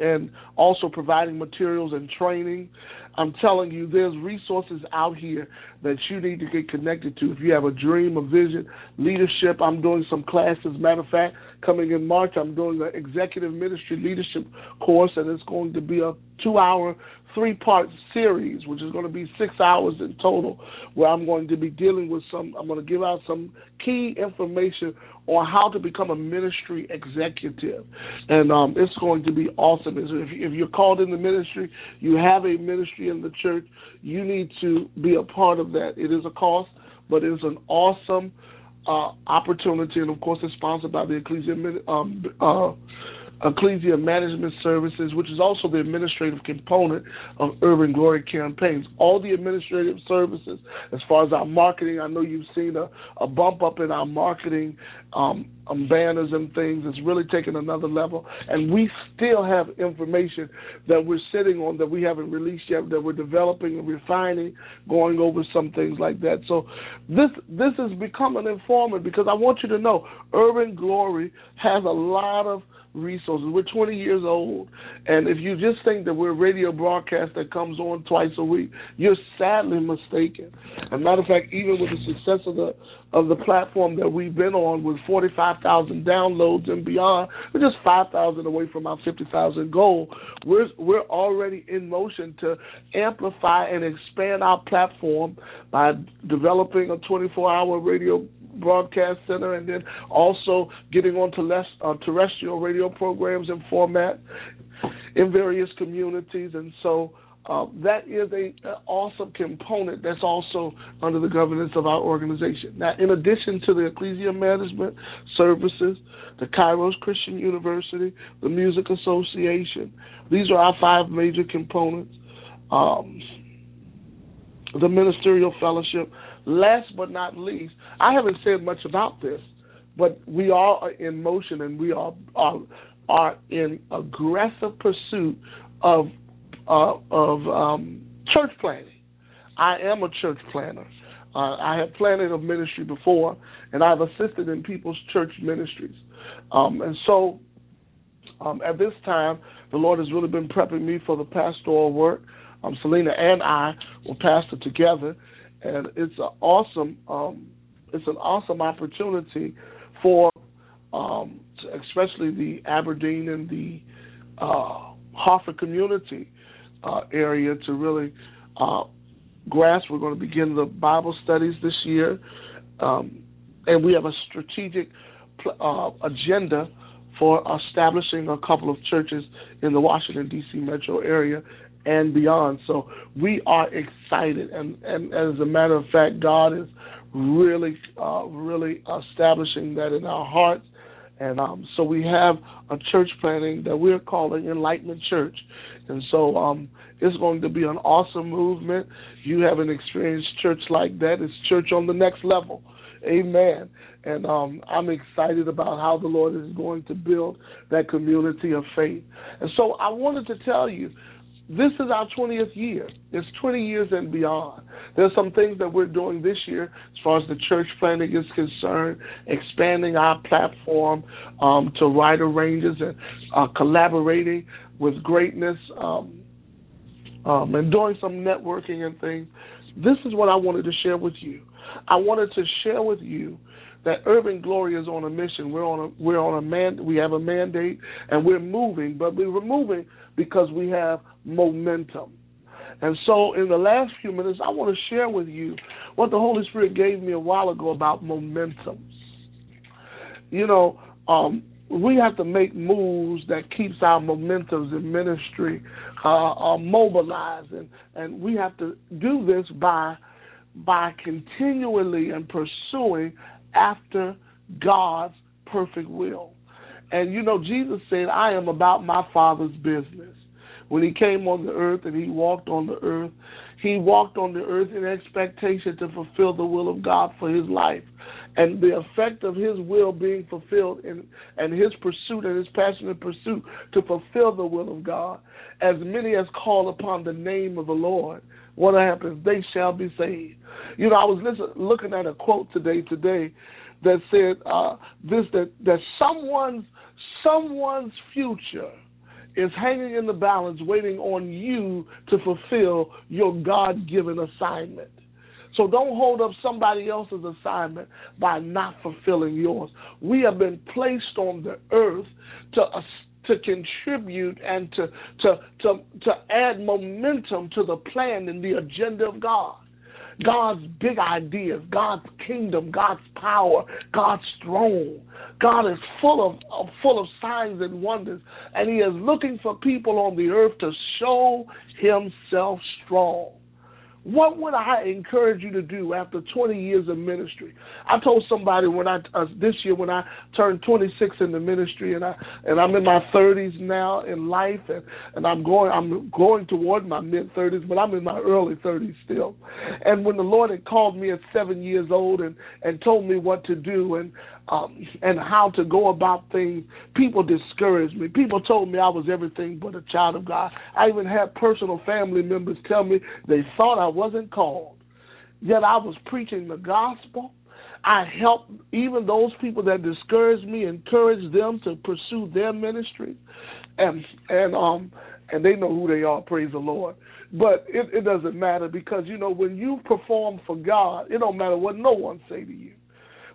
and 0.00 0.30
also 0.56 0.88
providing 0.88 1.38
materials 1.38 1.92
and 1.92 2.08
training. 2.10 2.68
I'm 3.18 3.32
telling 3.40 3.72
you, 3.72 3.88
there's 3.88 4.16
resources 4.18 4.80
out 4.92 5.16
here 5.16 5.48
that 5.82 5.96
you 6.08 6.20
need 6.20 6.38
to 6.38 6.46
get 6.46 6.70
connected 6.70 7.16
to. 7.18 7.32
If 7.32 7.40
you 7.40 7.52
have 7.52 7.64
a 7.64 7.72
dream, 7.72 8.16
a 8.16 8.22
vision, 8.22 8.68
leadership, 8.96 9.60
I'm 9.60 9.82
doing 9.82 10.06
some 10.08 10.22
classes. 10.22 10.76
Matter 10.78 11.00
of 11.00 11.08
fact, 11.08 11.34
coming 11.66 11.90
in 11.90 12.06
March, 12.06 12.34
I'm 12.36 12.54
doing 12.54 12.80
an 12.80 12.92
executive 12.94 13.52
ministry 13.52 13.96
leadership 13.96 14.46
course, 14.80 15.10
and 15.16 15.28
it's 15.28 15.42
going 15.48 15.72
to 15.72 15.80
be 15.80 15.98
a 15.98 16.12
two 16.44 16.58
hour 16.58 16.94
three 17.34 17.54
part 17.54 17.88
series, 18.12 18.66
which 18.66 18.82
is 18.82 18.92
going 18.92 19.04
to 19.04 19.12
be 19.12 19.30
six 19.38 19.54
hours 19.60 19.94
in 20.00 20.14
total, 20.22 20.58
where 20.94 21.08
I'm 21.08 21.26
going 21.26 21.48
to 21.48 21.56
be 21.56 21.70
dealing 21.70 22.08
with 22.08 22.22
some, 22.30 22.54
I'm 22.58 22.66
going 22.66 22.84
to 22.84 22.90
give 22.90 23.02
out 23.02 23.20
some 23.26 23.52
key 23.84 24.14
information 24.16 24.94
on 25.26 25.46
how 25.46 25.70
to 25.70 25.78
become 25.78 26.10
a 26.10 26.16
ministry 26.16 26.86
executive. 26.90 27.84
And 28.28 28.50
um, 28.50 28.74
it's 28.76 28.94
going 28.98 29.24
to 29.24 29.32
be 29.32 29.48
awesome. 29.56 29.98
If, 29.98 30.06
if 30.32 30.52
you're 30.52 30.68
called 30.68 31.00
in 31.00 31.10
the 31.10 31.18
ministry, 31.18 31.70
you 32.00 32.16
have 32.16 32.44
a 32.44 32.56
ministry 32.56 33.08
in 33.08 33.22
the 33.22 33.30
church, 33.42 33.64
you 34.02 34.24
need 34.24 34.50
to 34.60 34.88
be 35.00 35.14
a 35.14 35.22
part 35.22 35.60
of 35.60 35.72
that. 35.72 35.92
It 35.96 36.12
is 36.12 36.24
a 36.24 36.30
cost, 36.30 36.70
but 37.10 37.24
it 37.24 37.32
is 37.32 37.40
an 37.42 37.58
awesome 37.68 38.32
uh, 38.86 39.12
opportunity. 39.26 40.00
And 40.00 40.10
of 40.10 40.20
course, 40.20 40.38
it's 40.42 40.54
sponsored 40.54 40.92
by 40.92 41.04
the 41.04 41.14
Ecclesia. 41.14 41.52
Um, 41.86 42.24
uh, 42.40 42.72
Ecclesia 43.44 43.96
Management 43.96 44.52
Services, 44.62 45.14
which 45.14 45.30
is 45.30 45.38
also 45.40 45.68
the 45.68 45.78
administrative 45.78 46.42
component 46.44 47.04
of 47.38 47.50
Urban 47.62 47.92
Glory 47.92 48.22
Campaigns. 48.22 48.86
All 48.98 49.20
the 49.20 49.30
administrative 49.30 49.96
services, 50.08 50.58
as 50.92 51.00
far 51.08 51.24
as 51.26 51.32
our 51.32 51.44
marketing, 51.44 52.00
I 52.00 52.08
know 52.08 52.20
you've 52.20 52.46
seen 52.54 52.76
a, 52.76 52.88
a 53.22 53.26
bump 53.26 53.62
up 53.62 53.80
in 53.80 53.90
our 53.90 54.06
marketing 54.06 54.76
um, 55.12 55.46
um, 55.68 55.88
banners 55.88 56.30
and 56.32 56.52
things. 56.54 56.84
It's 56.86 56.98
really 57.04 57.24
taken 57.24 57.56
another 57.56 57.88
level, 57.88 58.26
and 58.48 58.72
we 58.72 58.90
still 59.14 59.44
have 59.44 59.68
information 59.78 60.48
that 60.88 61.04
we're 61.04 61.20
sitting 61.32 61.58
on 61.58 61.78
that 61.78 61.86
we 61.86 62.02
haven't 62.02 62.30
released 62.30 62.64
yet, 62.68 62.88
that 62.90 63.02
we're 63.02 63.12
developing 63.12 63.78
and 63.78 63.88
refining, 63.88 64.56
going 64.88 65.18
over 65.18 65.42
some 65.52 65.72
things 65.72 65.98
like 65.98 66.20
that. 66.20 66.40
So 66.48 66.66
this 67.08 67.30
this 67.48 67.72
has 67.78 67.92
become 67.98 68.36
an 68.36 68.46
informant 68.46 69.04
because 69.04 69.26
I 69.28 69.34
want 69.34 69.60
you 69.62 69.68
to 69.70 69.78
know 69.78 70.06
Urban 70.34 70.74
Glory 70.74 71.32
has 71.56 71.84
a 71.84 71.88
lot 71.88 72.46
of 72.46 72.62
resources. 73.02 73.46
We're 73.50 73.62
20 73.62 73.96
years 73.96 74.22
old, 74.24 74.68
and 75.06 75.28
if 75.28 75.38
you 75.38 75.54
just 75.54 75.84
think 75.84 76.04
that 76.04 76.14
we're 76.14 76.30
a 76.30 76.34
radio 76.34 76.72
broadcast 76.72 77.34
that 77.34 77.52
comes 77.52 77.78
on 77.78 78.04
twice 78.04 78.30
a 78.38 78.44
week, 78.44 78.70
you're 78.96 79.16
sadly 79.38 79.80
mistaken. 79.80 80.52
As 80.86 80.92
a 80.92 80.98
matter 80.98 81.22
of 81.22 81.26
fact, 81.26 81.52
even 81.52 81.80
with 81.80 81.90
the 81.90 82.12
success 82.12 82.46
of 82.46 82.56
the 82.56 82.74
of 83.12 83.28
the 83.28 83.36
platform 83.36 83.96
that 83.96 84.08
we've 84.08 84.34
been 84.34 84.52
on 84.52 84.82
with 84.82 84.98
45,000 85.06 86.04
downloads 86.04 86.68
and 86.70 86.84
beyond, 86.84 87.30
we're 87.54 87.60
just 87.60 87.76
5,000 87.82 88.44
away 88.44 88.68
from 88.70 88.86
our 88.86 88.98
50,000 89.02 89.72
goal. 89.72 90.08
We're 90.44 90.68
we're 90.76 91.02
already 91.02 91.64
in 91.68 91.88
motion 91.88 92.34
to 92.40 92.56
amplify 92.94 93.68
and 93.68 93.82
expand 93.82 94.42
our 94.42 94.62
platform 94.66 95.38
by 95.70 95.92
developing 96.28 96.90
a 96.90 96.96
24-hour 96.96 97.78
radio 97.80 98.26
broadcast 98.60 99.20
center, 99.26 99.54
and 99.54 99.68
then 99.68 99.84
also 100.10 100.70
getting 100.92 101.16
onto 101.16 101.42
less 101.42 101.66
uh, 101.82 101.94
terrestrial 102.04 102.60
radio 102.60 102.88
programs 102.88 103.48
and 103.48 103.62
format 103.70 104.18
in 105.16 105.32
various 105.32 105.68
communities, 105.78 106.50
and 106.54 106.72
so. 106.82 107.12
Uh, 107.46 107.64
that 107.82 108.06
is 108.06 108.30
a, 108.32 108.52
a, 108.68 108.74
awesome 108.84 109.32
component 109.32 110.02
that's 110.02 110.22
also 110.22 110.70
under 111.00 111.18
the 111.18 111.28
governance 111.28 111.72
of 111.76 111.86
our 111.86 111.98
organization. 111.98 112.74
Now, 112.76 112.92
in 112.98 113.08
addition 113.08 113.62
to 113.64 113.72
the 113.72 113.86
Ecclesia 113.86 114.34
Management 114.34 114.94
Services, 115.34 115.96
the 116.40 116.44
Kairos 116.44 116.92
Christian 117.00 117.38
University, 117.38 118.12
the 118.42 118.50
Music 118.50 118.90
Association, 118.90 119.94
these 120.30 120.50
are 120.50 120.58
our 120.58 120.74
five 120.78 121.10
major 121.10 121.42
components. 121.42 122.14
Um, 122.70 123.22
the 124.78 124.88
Ministerial 124.88 125.54
Fellowship, 125.60 126.10
Last 126.48 126.96
but 126.96 127.10
not 127.10 127.36
least, 127.36 127.74
I 128.00 128.14
haven't 128.14 128.38
said 128.42 128.64
much 128.64 128.78
about 128.86 129.20
this, 129.20 129.40
but 129.98 130.18
we 130.26 130.50
are 130.50 130.90
in 130.92 131.22
motion 131.22 131.60
and 131.60 131.78
we 131.78 131.92
are 131.92 132.14
are, 132.34 132.60
are 133.06 133.36
in 133.50 133.78
aggressive 133.90 134.78
pursuit 134.80 135.38
of 135.82 136.06
uh, 136.66 136.94
of 137.10 137.46
um, 137.48 138.00
church 138.32 138.50
planning. 138.62 138.88
I 139.58 139.76
am 139.84 140.02
a 140.02 140.08
church 140.22 140.38
planner. 140.50 140.86
Uh, 141.34 141.56
I 141.56 141.76
have 141.80 141.92
planted 141.94 142.32
a 142.32 142.38
ministry 142.38 142.84
before, 142.84 143.36
and 143.72 143.84
I've 143.84 144.00
assisted 144.00 144.48
in 144.48 144.62
people's 144.62 144.98
church 145.12 145.32
ministries. 145.42 145.94
Um, 146.50 146.80
and 146.80 146.96
so, 147.06 147.40
um, 148.40 148.62
at 148.66 148.78
this 148.78 148.92
time, 149.04 149.38
the 149.70 149.76
Lord 149.76 149.98
has 149.98 150.10
really 150.12 150.28
been 150.28 150.48
prepping 150.48 150.80
me 150.80 150.98
for 151.04 151.14
the 151.16 151.24
pastoral 151.24 151.92
work. 151.92 152.22
Um, 152.64 152.76
Selena 152.80 153.10
and 153.16 153.42
I 153.42 153.74
will 154.06 154.14
pastor 154.14 154.56
together, 154.62 155.14
and 155.62 155.88
it's 155.96 156.18
an 156.18 156.28
awesome 156.40 156.98
um, 157.08 157.48
it's 157.92 158.06
an 158.06 158.16
awesome 158.16 158.60
opportunity 158.60 159.54
for 160.02 160.30
um, 160.92 161.40
especially 161.62 162.30
the 162.30 162.62
Aberdeen 162.66 163.28
and 163.28 163.48
the 163.48 163.80
uh, 164.38 164.92
Harford 165.14 165.58
community 165.58 166.30
uh, 166.84 167.00
area 167.12 167.54
to 167.66 167.72
really 167.72 168.12
uh, 168.56 168.84
grasp. 169.48 169.86
We're 169.90 169.98
going 169.98 170.14
to 170.14 170.20
begin 170.20 170.54
the 170.54 170.64
Bible 170.64 171.14
studies 171.24 171.54
this 171.62 171.74
year, 171.84 172.18
um, 172.80 173.22
and 173.66 173.84
we 173.84 173.92
have 173.94 174.04
a 174.04 174.12
strategic 174.28 174.88
uh, 175.60 175.90
agenda 176.02 176.68
for 177.18 177.42
establishing 177.68 178.28
a 178.28 178.38
couple 178.38 178.70
of 178.70 178.76
churches 178.84 179.24
in 179.62 179.72
the 179.72 179.80
Washington 179.80 180.28
D.C. 180.28 180.58
metro 180.58 181.00
area 181.00 181.42
and 181.88 182.12
beyond. 182.12 182.58
So 182.66 182.90
we 183.20 183.40
are 183.46 183.66
excited, 183.72 184.50
and, 184.50 184.76
and 184.84 185.14
as 185.14 185.40
a 185.40 185.46
matter 185.46 185.74
of 185.74 185.84
fact, 185.90 186.20
God 186.20 186.52
is 186.52 186.68
really, 187.14 187.78
uh, 187.96 188.24
really 188.24 188.82
establishing 188.82 189.74
that 189.76 189.96
in 189.96 190.04
our 190.04 190.26
hearts. 190.26 190.66
And 191.18 191.40
um, 191.40 191.66
so 191.76 191.82
we 191.82 192.04
have 192.04 192.36
a 192.70 192.76
church 192.92 193.08
planning 193.20 193.64
that 193.64 193.76
we're 193.76 193.98
calling 193.98 194.46
Enlightenment 194.46 195.00
Church. 195.08 195.36
And 195.88 196.02
so 196.10 196.36
um, 196.36 196.68
it's 197.00 197.16
going 197.16 197.40
to 197.40 197.48
be 197.48 197.62
an 197.62 197.78
awesome 197.78 198.28
movement. 198.28 198.86
You 199.24 199.40
haven't 199.40 199.70
experienced 199.70 200.28
church 200.42 200.60
like 200.68 200.98
that. 200.98 201.16
It's 201.20 201.32
church 201.48 201.72
on 201.72 201.86
the 201.86 201.94
next 201.94 202.22
level. 202.22 202.62
Amen. 203.02 203.70
And 204.04 204.26
um, 204.26 204.62
I'm 204.68 204.90
excited 204.90 205.48
about 205.48 205.78
how 205.78 205.98
the 206.00 206.06
Lord 206.08 206.36
is 206.36 206.52
going 206.54 206.84
to 206.84 206.94
build 206.94 207.38
that 207.70 207.88
community 207.88 208.52
of 208.52 208.64
faith. 208.76 209.02
And 209.40 209.50
so 209.56 209.74
I 209.74 209.88
wanted 209.88 210.26
to 210.28 210.44
tell 210.44 210.68
you 210.68 210.90
this 211.48 211.72
is 211.80 211.90
our 211.92 212.06
20th 212.16 212.54
year. 212.54 212.88
It's 213.10 213.26
20 213.40 213.66
years 213.66 213.88
and 213.90 214.12
beyond. 214.12 214.62
There's 214.96 215.12
some 215.14 215.32
things 215.32 215.58
that 215.58 215.72
we're 215.72 215.86
doing 215.86 216.20
this 216.20 216.36
year 216.46 216.64
as 216.64 216.98
far 217.02 217.18
as 217.18 217.28
the 217.28 217.36
church 217.48 217.66
planning 217.80 218.14
is 218.14 218.26
concerned, 218.34 219.00
expanding 219.26 219.96
our 219.96 220.20
platform 220.28 221.04
um, 221.40 221.72
to 221.78 221.88
wider 221.88 222.28
ranges 222.28 222.76
and 222.80 222.94
uh, 223.34 223.46
collaborating 223.56 224.46
with 224.78 225.02
greatness 225.02 225.56
um, 225.78 226.20
um, 227.24 227.54
and 227.54 227.72
doing 227.72 227.96
some 227.98 228.16
networking 228.16 228.86
and 228.86 229.00
things. 229.00 229.26
This 229.76 229.96
is 230.04 230.14
what 230.14 230.28
I 230.28 230.36
wanted 230.36 230.64
to 230.64 230.72
share 230.82 230.98
with 230.98 231.14
you. 231.20 231.40
I 231.86 231.96
wanted 231.96 232.32
to 232.34 232.42
share 232.62 232.82
with 232.82 233.00
you 233.00 233.38
that 233.88 234.02
Urban 234.04 234.42
Glory 234.42 234.74
is 234.78 234.86
on 234.86 235.04
a 235.04 235.08
mission. 235.08 235.50
We're 235.50 235.64
on 235.64 235.78
a 235.80 236.02
we're 236.02 236.18
on 236.18 236.36
a 236.36 236.42
man 236.42 236.84
we 236.84 236.96
have 236.96 237.12
a 237.12 237.18
mandate 237.18 237.78
and 238.10 238.22
we're 238.22 238.38
moving, 238.38 238.98
but 238.98 239.16
we're 239.16 239.40
moving 239.40 239.86
because 240.14 240.50
we 240.52 240.68
have 240.68 241.00
momentum. 241.24 242.12
And 242.82 242.98
so, 243.06 243.32
in 243.32 243.48
the 243.48 243.56
last 243.56 243.92
few 244.02 244.12
minutes, 244.12 244.40
I 244.44 244.50
want 244.50 244.76
to 244.76 244.94
share 244.94 245.08
with 245.08 245.26
you 245.26 245.56
what 245.94 246.10
the 246.10 246.18
Holy 246.18 246.44
Spirit 246.50 246.74
gave 246.74 247.02
me 247.02 247.12
a 247.12 247.18
while 247.18 247.48
ago 247.48 247.70
about 247.70 248.04
momentum. 248.04 248.84
You 250.30 250.46
know, 250.46 250.78
um, 251.08 251.42
we 251.70 251.96
have 251.96 252.14
to 252.18 252.24
make 252.24 252.54
moves 252.54 253.22
that 253.28 253.50
keeps 253.56 253.76
our 253.80 254.00
momentums 254.00 254.70
in 254.76 254.92
ministry 254.92 255.62
uh, 256.04 256.32
uh, 256.34 256.58
mobilized, 256.58 257.52
and, 257.52 257.70
and 257.94 258.20
we 258.20 258.34
have 258.36 258.54
to 258.58 258.76
do 258.98 259.24
this 259.24 259.46
by 259.58 259.96
by 260.54 260.92
continually 261.04 262.10
and 262.10 262.28
pursuing 262.28 263.12
after 263.58 264.16
God's 264.64 265.14
perfect 265.46 265.88
will. 265.88 266.32
And 266.90 267.12
you 267.12 267.22
know, 267.22 267.38
Jesus 267.38 267.80
said, 267.90 268.06
I 268.06 268.32
am 268.32 268.48
about 268.48 268.84
my 268.84 269.06
Father's 269.12 269.54
business. 269.56 270.14
When 270.68 270.82
he 270.82 270.92
came 270.92 271.26
on 271.28 271.46
the 271.46 271.52
earth 271.52 271.80
and 271.84 271.96
he 271.96 272.10
walked 272.10 272.48
on 272.48 272.66
the 272.66 272.78
earth, 272.82 273.10
he 273.62 273.76
walked 273.76 274.16
on 274.16 274.32
the 274.32 274.40
earth 274.40 274.68
in 274.74 274.84
expectation 274.84 275.76
to 275.78 275.88
fulfill 275.92 276.34
the 276.34 276.44
will 276.44 276.68
of 276.70 276.82
God 276.82 277.12
for 277.18 277.28
his 277.28 277.48
life. 277.48 277.82
And 278.36 278.60
the 278.60 278.76
effect 278.78 279.24
of 279.24 279.34
his 279.34 279.58
will 279.58 279.90
being 279.92 280.26
fulfilled 280.30 280.84
in, 280.84 281.04
and 281.38 281.52
his 281.52 281.72
pursuit 281.80 282.24
and 282.24 282.38
his 282.38 282.46
passionate 282.54 283.00
pursuit 283.00 283.42
to 283.72 283.82
fulfill 283.82 284.34
the 284.34 284.44
will 284.44 284.70
of 284.70 284.84
God, 284.84 285.18
as 285.60 285.74
many 285.80 286.14
as 286.14 286.26
call 286.44 286.68
upon 286.68 287.02
the 287.02 287.12
name 287.12 287.58
of 287.58 287.66
the 287.66 287.72
Lord, 287.72 288.22
what 288.58 288.74
happens? 288.74 289.24
They 289.24 289.44
shall 289.54 289.72
be 289.72 289.92
saved. 289.96 290.34
You 290.76 290.90
know, 290.90 290.96
I 290.96 291.04
was 291.04 291.22
listen, 291.22 291.46
looking 291.54 291.94
at 291.94 292.06
a 292.06 292.14
quote 292.14 292.52
today 292.52 292.80
today 292.82 293.32
that 293.84 293.98
said 294.10 294.42
uh, 294.44 294.76
this 295.04 295.26
that 295.32 295.52
that 295.64 295.78
someone's 295.96 296.64
someone's 297.22 297.92
future 298.12 298.72
is 299.36 299.50
hanging 299.56 299.94
in 299.94 300.06
the 300.06 300.12
balance, 300.12 300.60
waiting 300.62 300.98
on 300.98 301.32
you 301.32 301.86
to 302.08 302.18
fulfill 302.24 302.90
your 303.08 303.32
God 303.32 303.88
given 303.88 304.18
assignment. 304.18 304.90
So 305.56 305.68
don't 305.68 305.96
hold 305.96 306.20
up 306.20 306.32
somebody 306.42 306.88
else's 306.88 307.24
assignment 307.40 307.88
by 308.18 308.40
not 308.40 308.74
fulfilling 308.82 309.36
yours. 309.36 309.70
We 310.00 310.22
have 310.22 310.38
been 310.38 310.60
placed 310.74 311.16
on 311.16 311.44
the 311.44 311.58
earth 311.70 312.06
to 312.54 312.62
to 313.28 313.38
contribute 313.38 314.38
and 314.44 314.72
to 314.72 314.88
to 315.20 315.36
to 315.60 315.74
to 316.02 316.12
add 316.30 316.60
momentum 316.60 317.50
to 317.54 317.62
the 317.62 317.76
plan 317.76 318.28
and 318.28 318.42
the 318.42 318.54
agenda 318.58 319.08
of 319.08 319.20
God. 319.20 319.56
God's 320.24 320.66
big 320.80 320.98
ideas, 320.98 321.62
God's 321.70 322.04
kingdom, 322.26 322.72
God's 322.72 323.00
power, 323.14 323.64
God's 323.92 324.24
throne. 324.42 325.00
God 325.40 325.70
is 325.70 325.78
full 326.00 326.40
of 326.50 326.68
full 326.82 326.98
of 326.98 327.06
signs 327.22 327.62
and 327.62 327.80
wonders, 327.80 328.20
and 328.54 328.68
He 328.68 328.76
is 328.76 328.92
looking 328.94 329.38
for 329.42 329.56
people 329.58 329.98
on 329.98 330.16
the 330.16 330.28
earth 330.28 330.58
to 330.58 330.72
show 330.98 331.46
Himself 331.80 332.58
strong. 332.84 333.30
What 334.08 334.38
would 334.38 334.54
I 334.54 334.84
encourage 334.84 335.42
you 335.42 335.50
to 335.52 335.60
do 335.60 335.92
after 335.92 336.22
20 336.32 336.58
years 336.58 336.88
of 336.88 336.96
ministry? 336.96 337.52
I 337.86 338.02
told 338.02 338.24
somebody 338.26 338.66
when 338.66 338.88
I 338.88 339.00
uh, 339.12 339.26
this 339.38 339.54
year 339.64 339.74
when 339.74 339.90
I 339.90 340.02
turned 340.34 340.62
26 340.62 341.16
in 341.20 341.30
the 341.30 341.38
ministry 341.38 341.94
and 341.94 342.02
I 342.02 342.14
and 342.44 342.58
I'm 342.58 342.74
in 342.74 342.84
my 342.84 343.00
30s 343.14 343.60
now 343.60 344.00
in 344.06 344.28
life 344.30 344.60
and 344.68 344.82
and 345.14 345.26
I'm 345.26 345.44
going 345.44 345.70
I'm 345.70 346.10
going 346.16 346.46
toward 346.46 346.88
my 346.88 347.00
mid 347.00 347.34
30s, 347.34 347.68
but 347.68 347.76
I'm 347.76 347.92
in 347.92 348.02
my 348.02 348.18
early 348.18 348.54
30s 348.54 348.94
still. 349.04 349.36
And 349.84 350.06
when 350.06 350.16
the 350.16 350.22
Lord 350.22 350.48
had 350.52 350.64
called 350.64 350.96
me 350.96 351.12
at 351.12 351.20
7 351.34 351.60
years 351.60 351.88
old 351.90 352.22
and 352.22 352.34
and 352.62 352.80
told 352.80 353.04
me 353.04 353.16
what 353.18 353.44
to 353.44 353.54
do 353.54 353.96
and 353.96 354.10
um, 354.50 354.86
and 355.02 355.18
how 355.18 355.50
to 355.56 355.64
go 355.64 355.88
about 355.88 356.24
things, 356.32 356.64
people 356.94 357.22
discouraged 357.22 357.96
me. 357.96 358.08
People 358.08 358.40
told 358.40 358.70
me 358.70 358.78
I 358.78 358.88
was 358.88 359.06
everything 359.10 359.58
but 359.58 359.74
a 359.74 359.82
child 359.92 360.16
of 360.16 360.24
God. 360.24 360.52
I 360.76 360.88
even 360.88 361.06
had 361.06 361.34
personal 361.34 361.80
family 361.84 362.22
members 362.22 362.56
tell 362.66 362.84
me 362.84 363.00
they 363.26 363.42
thought 363.56 363.78
I 363.78 363.88
wasn't 363.88 364.30
called. 364.30 364.76
Yet 365.40 365.64
I 365.64 365.76
was 365.76 365.94
preaching 366.06 366.48
the 366.48 366.56
gospel. 366.56 367.32
I 367.84 368.04
helped 368.20 368.50
even 368.72 369.06
those 369.06 369.30
people 369.40 369.62
that 369.64 369.82
discouraged 369.82 370.46
me, 370.46 370.66
encouraged 370.66 371.32
them 371.32 371.60
to 371.64 371.76
pursue 371.76 372.30
their 372.34 372.52
ministry, 372.52 373.14
and 373.76 374.04
and 374.28 374.54
um 374.56 374.90
and 375.30 375.44
they 375.44 375.54
know 375.54 375.68
who 375.68 375.86
they 375.86 376.02
are. 376.02 376.20
Praise 376.22 376.50
the 376.50 376.58
Lord. 376.58 376.96
But 377.32 377.66
it, 377.68 377.94
it 377.94 378.04
doesn't 378.04 378.34
matter 378.34 378.66
because 378.66 379.04
you 379.06 379.16
know 379.16 379.30
when 379.30 379.56
you 379.56 379.80
perform 379.84 380.40
for 380.44 380.56
God, 380.56 381.12
it 381.12 381.18
don't 381.18 381.36
matter 381.36 381.56
what 381.56 381.76
no 381.76 381.92
one 381.92 382.20
say 382.28 382.44
to 382.44 382.52
you 382.52 382.72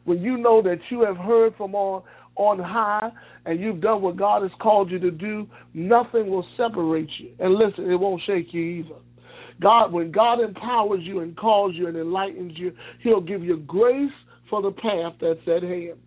when 0.05 0.21
you 0.21 0.37
know 0.37 0.61
that 0.61 0.79
you 0.89 1.01
have 1.01 1.17
heard 1.17 1.55
from 1.55 1.75
on 1.75 2.03
on 2.35 2.57
high 2.57 3.11
and 3.45 3.59
you've 3.59 3.81
done 3.81 4.01
what 4.01 4.17
God 4.17 4.41
has 4.41 4.51
called 4.59 4.89
you 4.89 4.99
to 4.99 5.11
do, 5.11 5.47
nothing 5.73 6.29
will 6.29 6.45
separate 6.57 7.09
you. 7.19 7.29
And 7.39 7.53
listen, 7.53 7.89
it 7.89 7.95
won't 7.95 8.21
shake 8.25 8.47
you 8.53 8.61
either. 8.61 8.95
God, 9.61 9.93
when 9.93 10.11
God 10.11 10.39
empowers 10.39 11.01
you 11.03 11.19
and 11.19 11.37
calls 11.37 11.75
you 11.75 11.87
and 11.87 11.95
enlightens 11.95 12.53
you, 12.55 12.73
He'll 13.01 13.21
give 13.21 13.43
you 13.43 13.57
grace 13.57 14.11
for 14.49 14.61
the 14.61 14.71
path 14.71 15.13
that's 15.21 15.47
at 15.47 15.63
hand. 15.63 15.99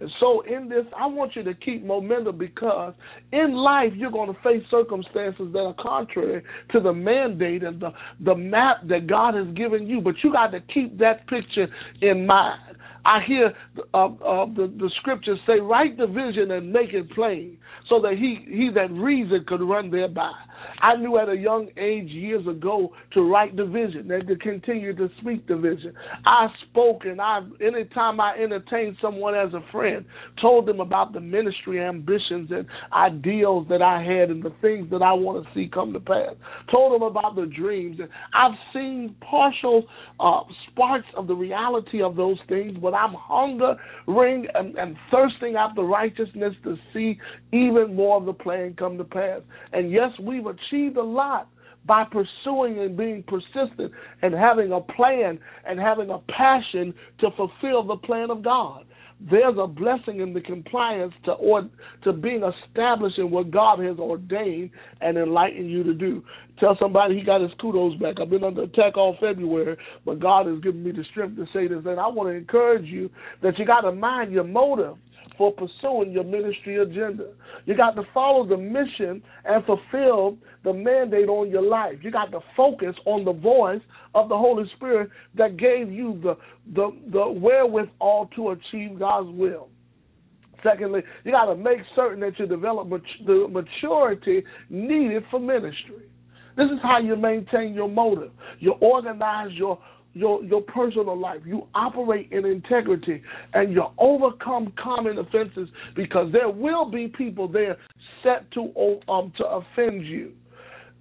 And 0.00 0.10
so, 0.18 0.40
in 0.42 0.68
this, 0.68 0.84
I 0.96 1.06
want 1.06 1.36
you 1.36 1.42
to 1.44 1.54
keep 1.54 1.84
momentum 1.84 2.36
because 2.36 2.94
in 3.32 3.52
life 3.52 3.92
you're 3.94 4.10
going 4.10 4.32
to 4.32 4.40
face 4.42 4.62
circumstances 4.70 5.52
that 5.52 5.60
are 5.60 5.74
contrary 5.78 6.42
to 6.72 6.80
the 6.80 6.92
mandate 6.92 7.62
and 7.62 7.80
the, 7.80 7.90
the 8.24 8.34
map 8.34 8.86
that 8.88 9.06
God 9.06 9.34
has 9.34 9.46
given 9.54 9.86
you. 9.86 10.00
But 10.00 10.16
you 10.24 10.32
got 10.32 10.48
to 10.48 10.60
keep 10.72 10.98
that 10.98 11.26
picture 11.28 11.68
in 12.00 12.26
mind. 12.26 12.73
I 13.04 13.20
hear 13.26 13.52
uh, 13.92 14.06
uh, 14.06 14.46
the, 14.46 14.72
the 14.78 14.90
scriptures 15.00 15.38
say, 15.46 15.60
write 15.60 15.96
the 15.98 16.06
vision 16.06 16.50
and 16.50 16.72
make 16.72 16.92
it 16.92 17.10
plain 17.10 17.58
so 17.88 18.00
that 18.00 18.14
he, 18.18 18.38
he 18.48 18.70
that 18.74 18.90
reads 18.92 19.30
it 19.32 19.46
could 19.46 19.62
run 19.62 19.90
thereby. 19.90 20.32
I 20.80 20.96
knew 20.96 21.18
at 21.18 21.28
a 21.28 21.36
young 21.36 21.68
age 21.76 22.08
years 22.08 22.46
ago 22.46 22.92
to 23.12 23.22
write 23.22 23.56
the 23.56 23.64
vision 23.64 24.10
and 24.10 24.26
to 24.28 24.36
continue 24.36 24.94
to 24.94 25.08
speak 25.20 25.46
the 25.46 25.56
vision. 25.56 25.94
I 26.26 26.48
spoke 26.68 27.04
and 27.04 27.20
I 27.20 27.40
anytime 27.64 28.20
I 28.20 28.36
entertained 28.36 28.96
someone 29.00 29.34
as 29.34 29.52
a 29.54 29.64
friend, 29.70 30.04
told 30.40 30.66
them 30.66 30.80
about 30.80 31.12
the 31.12 31.20
ministry 31.20 31.80
ambitions 31.80 32.50
and 32.50 32.66
ideals 32.92 33.66
that 33.68 33.82
I 33.82 34.02
had 34.02 34.30
and 34.30 34.42
the 34.42 34.52
things 34.60 34.90
that 34.90 35.02
I 35.02 35.12
want 35.12 35.44
to 35.44 35.54
see 35.54 35.68
come 35.72 35.92
to 35.92 36.00
pass. 36.00 36.34
Told 36.70 36.94
them 36.94 37.02
about 37.02 37.36
the 37.36 37.46
dreams. 37.46 37.98
And 38.00 38.08
I've 38.34 38.58
seen 38.72 39.14
partial 39.20 39.84
uh, 40.20 40.42
sparks 40.70 41.06
of 41.16 41.26
the 41.26 41.34
reality 41.34 42.02
of 42.02 42.16
those 42.16 42.38
things, 42.48 42.76
but 42.80 42.94
I'm 42.94 43.14
hungering 43.16 44.46
and, 44.54 44.76
and 44.76 44.96
thirsting 45.10 45.56
after 45.56 45.82
righteousness 45.82 46.54
to 46.64 46.76
see 46.92 47.18
even 47.52 47.94
more 47.94 48.16
of 48.18 48.26
the 48.26 48.32
plan 48.32 48.74
come 48.78 48.98
to 48.98 49.04
pass. 49.04 49.40
And 49.72 49.90
yes, 49.90 50.10
we've 50.20 50.46
achieved 50.66 50.96
a 50.96 51.02
lot 51.02 51.48
by 51.86 52.04
pursuing 52.04 52.78
and 52.78 52.96
being 52.96 53.22
persistent 53.24 53.92
and 54.22 54.34
having 54.34 54.72
a 54.72 54.80
plan 54.80 55.38
and 55.66 55.78
having 55.78 56.10
a 56.10 56.18
passion 56.32 56.94
to 57.20 57.28
fulfill 57.36 57.82
the 57.82 57.96
plan 57.96 58.30
of 58.30 58.42
God. 58.42 58.84
There's 59.30 59.54
a 59.58 59.66
blessing 59.66 60.20
in 60.20 60.34
the 60.34 60.40
compliance 60.40 61.14
to 61.24 61.32
or 61.32 61.68
to 62.02 62.12
being 62.12 62.42
established 62.42 63.18
in 63.18 63.30
what 63.30 63.50
God 63.50 63.78
has 63.78 63.98
ordained 63.98 64.70
and 65.00 65.16
enlightened 65.16 65.70
you 65.70 65.82
to 65.84 65.94
do. 65.94 66.22
Tell 66.58 66.76
somebody 66.80 67.18
he 67.18 67.24
got 67.24 67.40
his 67.40 67.52
kudos 67.60 67.98
back. 68.00 68.16
I've 68.20 68.30
been 68.30 68.44
under 68.44 68.62
attack 68.62 68.96
all 68.96 69.16
February, 69.20 69.76
but 70.04 70.20
God 70.20 70.46
has 70.46 70.60
given 70.60 70.82
me 70.82 70.90
the 70.90 71.04
strength 71.10 71.36
to 71.36 71.46
say 71.54 71.68
this. 71.68 71.84
And 71.86 72.00
I 72.00 72.08
want 72.08 72.28
to 72.28 72.34
encourage 72.34 72.86
you 72.86 73.08
that 73.42 73.58
you 73.58 73.64
got 73.64 73.82
to 73.82 73.92
mind 73.92 74.32
your 74.32 74.44
motive 74.44 74.96
for 75.36 75.52
pursuing 75.52 76.12
your 76.12 76.24
ministry 76.24 76.76
agenda. 76.76 77.28
You 77.66 77.76
got 77.76 77.92
to 77.96 78.02
follow 78.12 78.46
the 78.46 78.56
mission 78.56 79.22
and 79.44 79.64
fulfill 79.64 80.38
the 80.62 80.72
mandate 80.72 81.28
on 81.28 81.50
your 81.50 81.62
life. 81.62 81.94
You 82.02 82.10
got 82.10 82.30
to 82.32 82.40
focus 82.56 82.94
on 83.06 83.24
the 83.24 83.32
voice 83.32 83.82
of 84.14 84.28
the 84.28 84.36
Holy 84.36 84.64
Spirit 84.76 85.10
that 85.36 85.56
gave 85.56 85.90
you 85.90 86.20
the 86.22 86.36
the, 86.74 86.90
the 87.12 87.30
wherewithal 87.30 88.30
to 88.36 88.50
achieve 88.50 88.98
God's 88.98 89.30
will. 89.36 89.68
Secondly, 90.62 91.02
you 91.24 91.30
got 91.30 91.44
to 91.46 91.56
make 91.56 91.78
certain 91.94 92.20
that 92.20 92.38
you 92.38 92.46
develop 92.46 92.88
the 92.88 93.46
maturity 93.50 94.42
needed 94.70 95.22
for 95.30 95.38
ministry. 95.38 96.08
This 96.56 96.66
is 96.66 96.78
how 96.82 97.00
you 97.00 97.16
maintain 97.16 97.74
your 97.74 97.88
motive. 97.88 98.30
You 98.60 98.72
organize 98.80 99.52
your 99.52 99.78
your 100.14 100.42
your 100.44 100.62
personal 100.62 101.18
life. 101.18 101.40
You 101.44 101.66
operate 101.74 102.30
in 102.32 102.46
integrity 102.46 103.22
and 103.52 103.72
you 103.72 103.84
overcome 103.98 104.72
common 104.82 105.18
offenses 105.18 105.68
because 105.94 106.32
there 106.32 106.48
will 106.48 106.90
be 106.90 107.08
people 107.08 107.48
there 107.48 107.76
set 108.22 108.50
to 108.52 108.72
um 109.08 109.32
to 109.36 109.44
offend 109.44 110.06
you. 110.06 110.32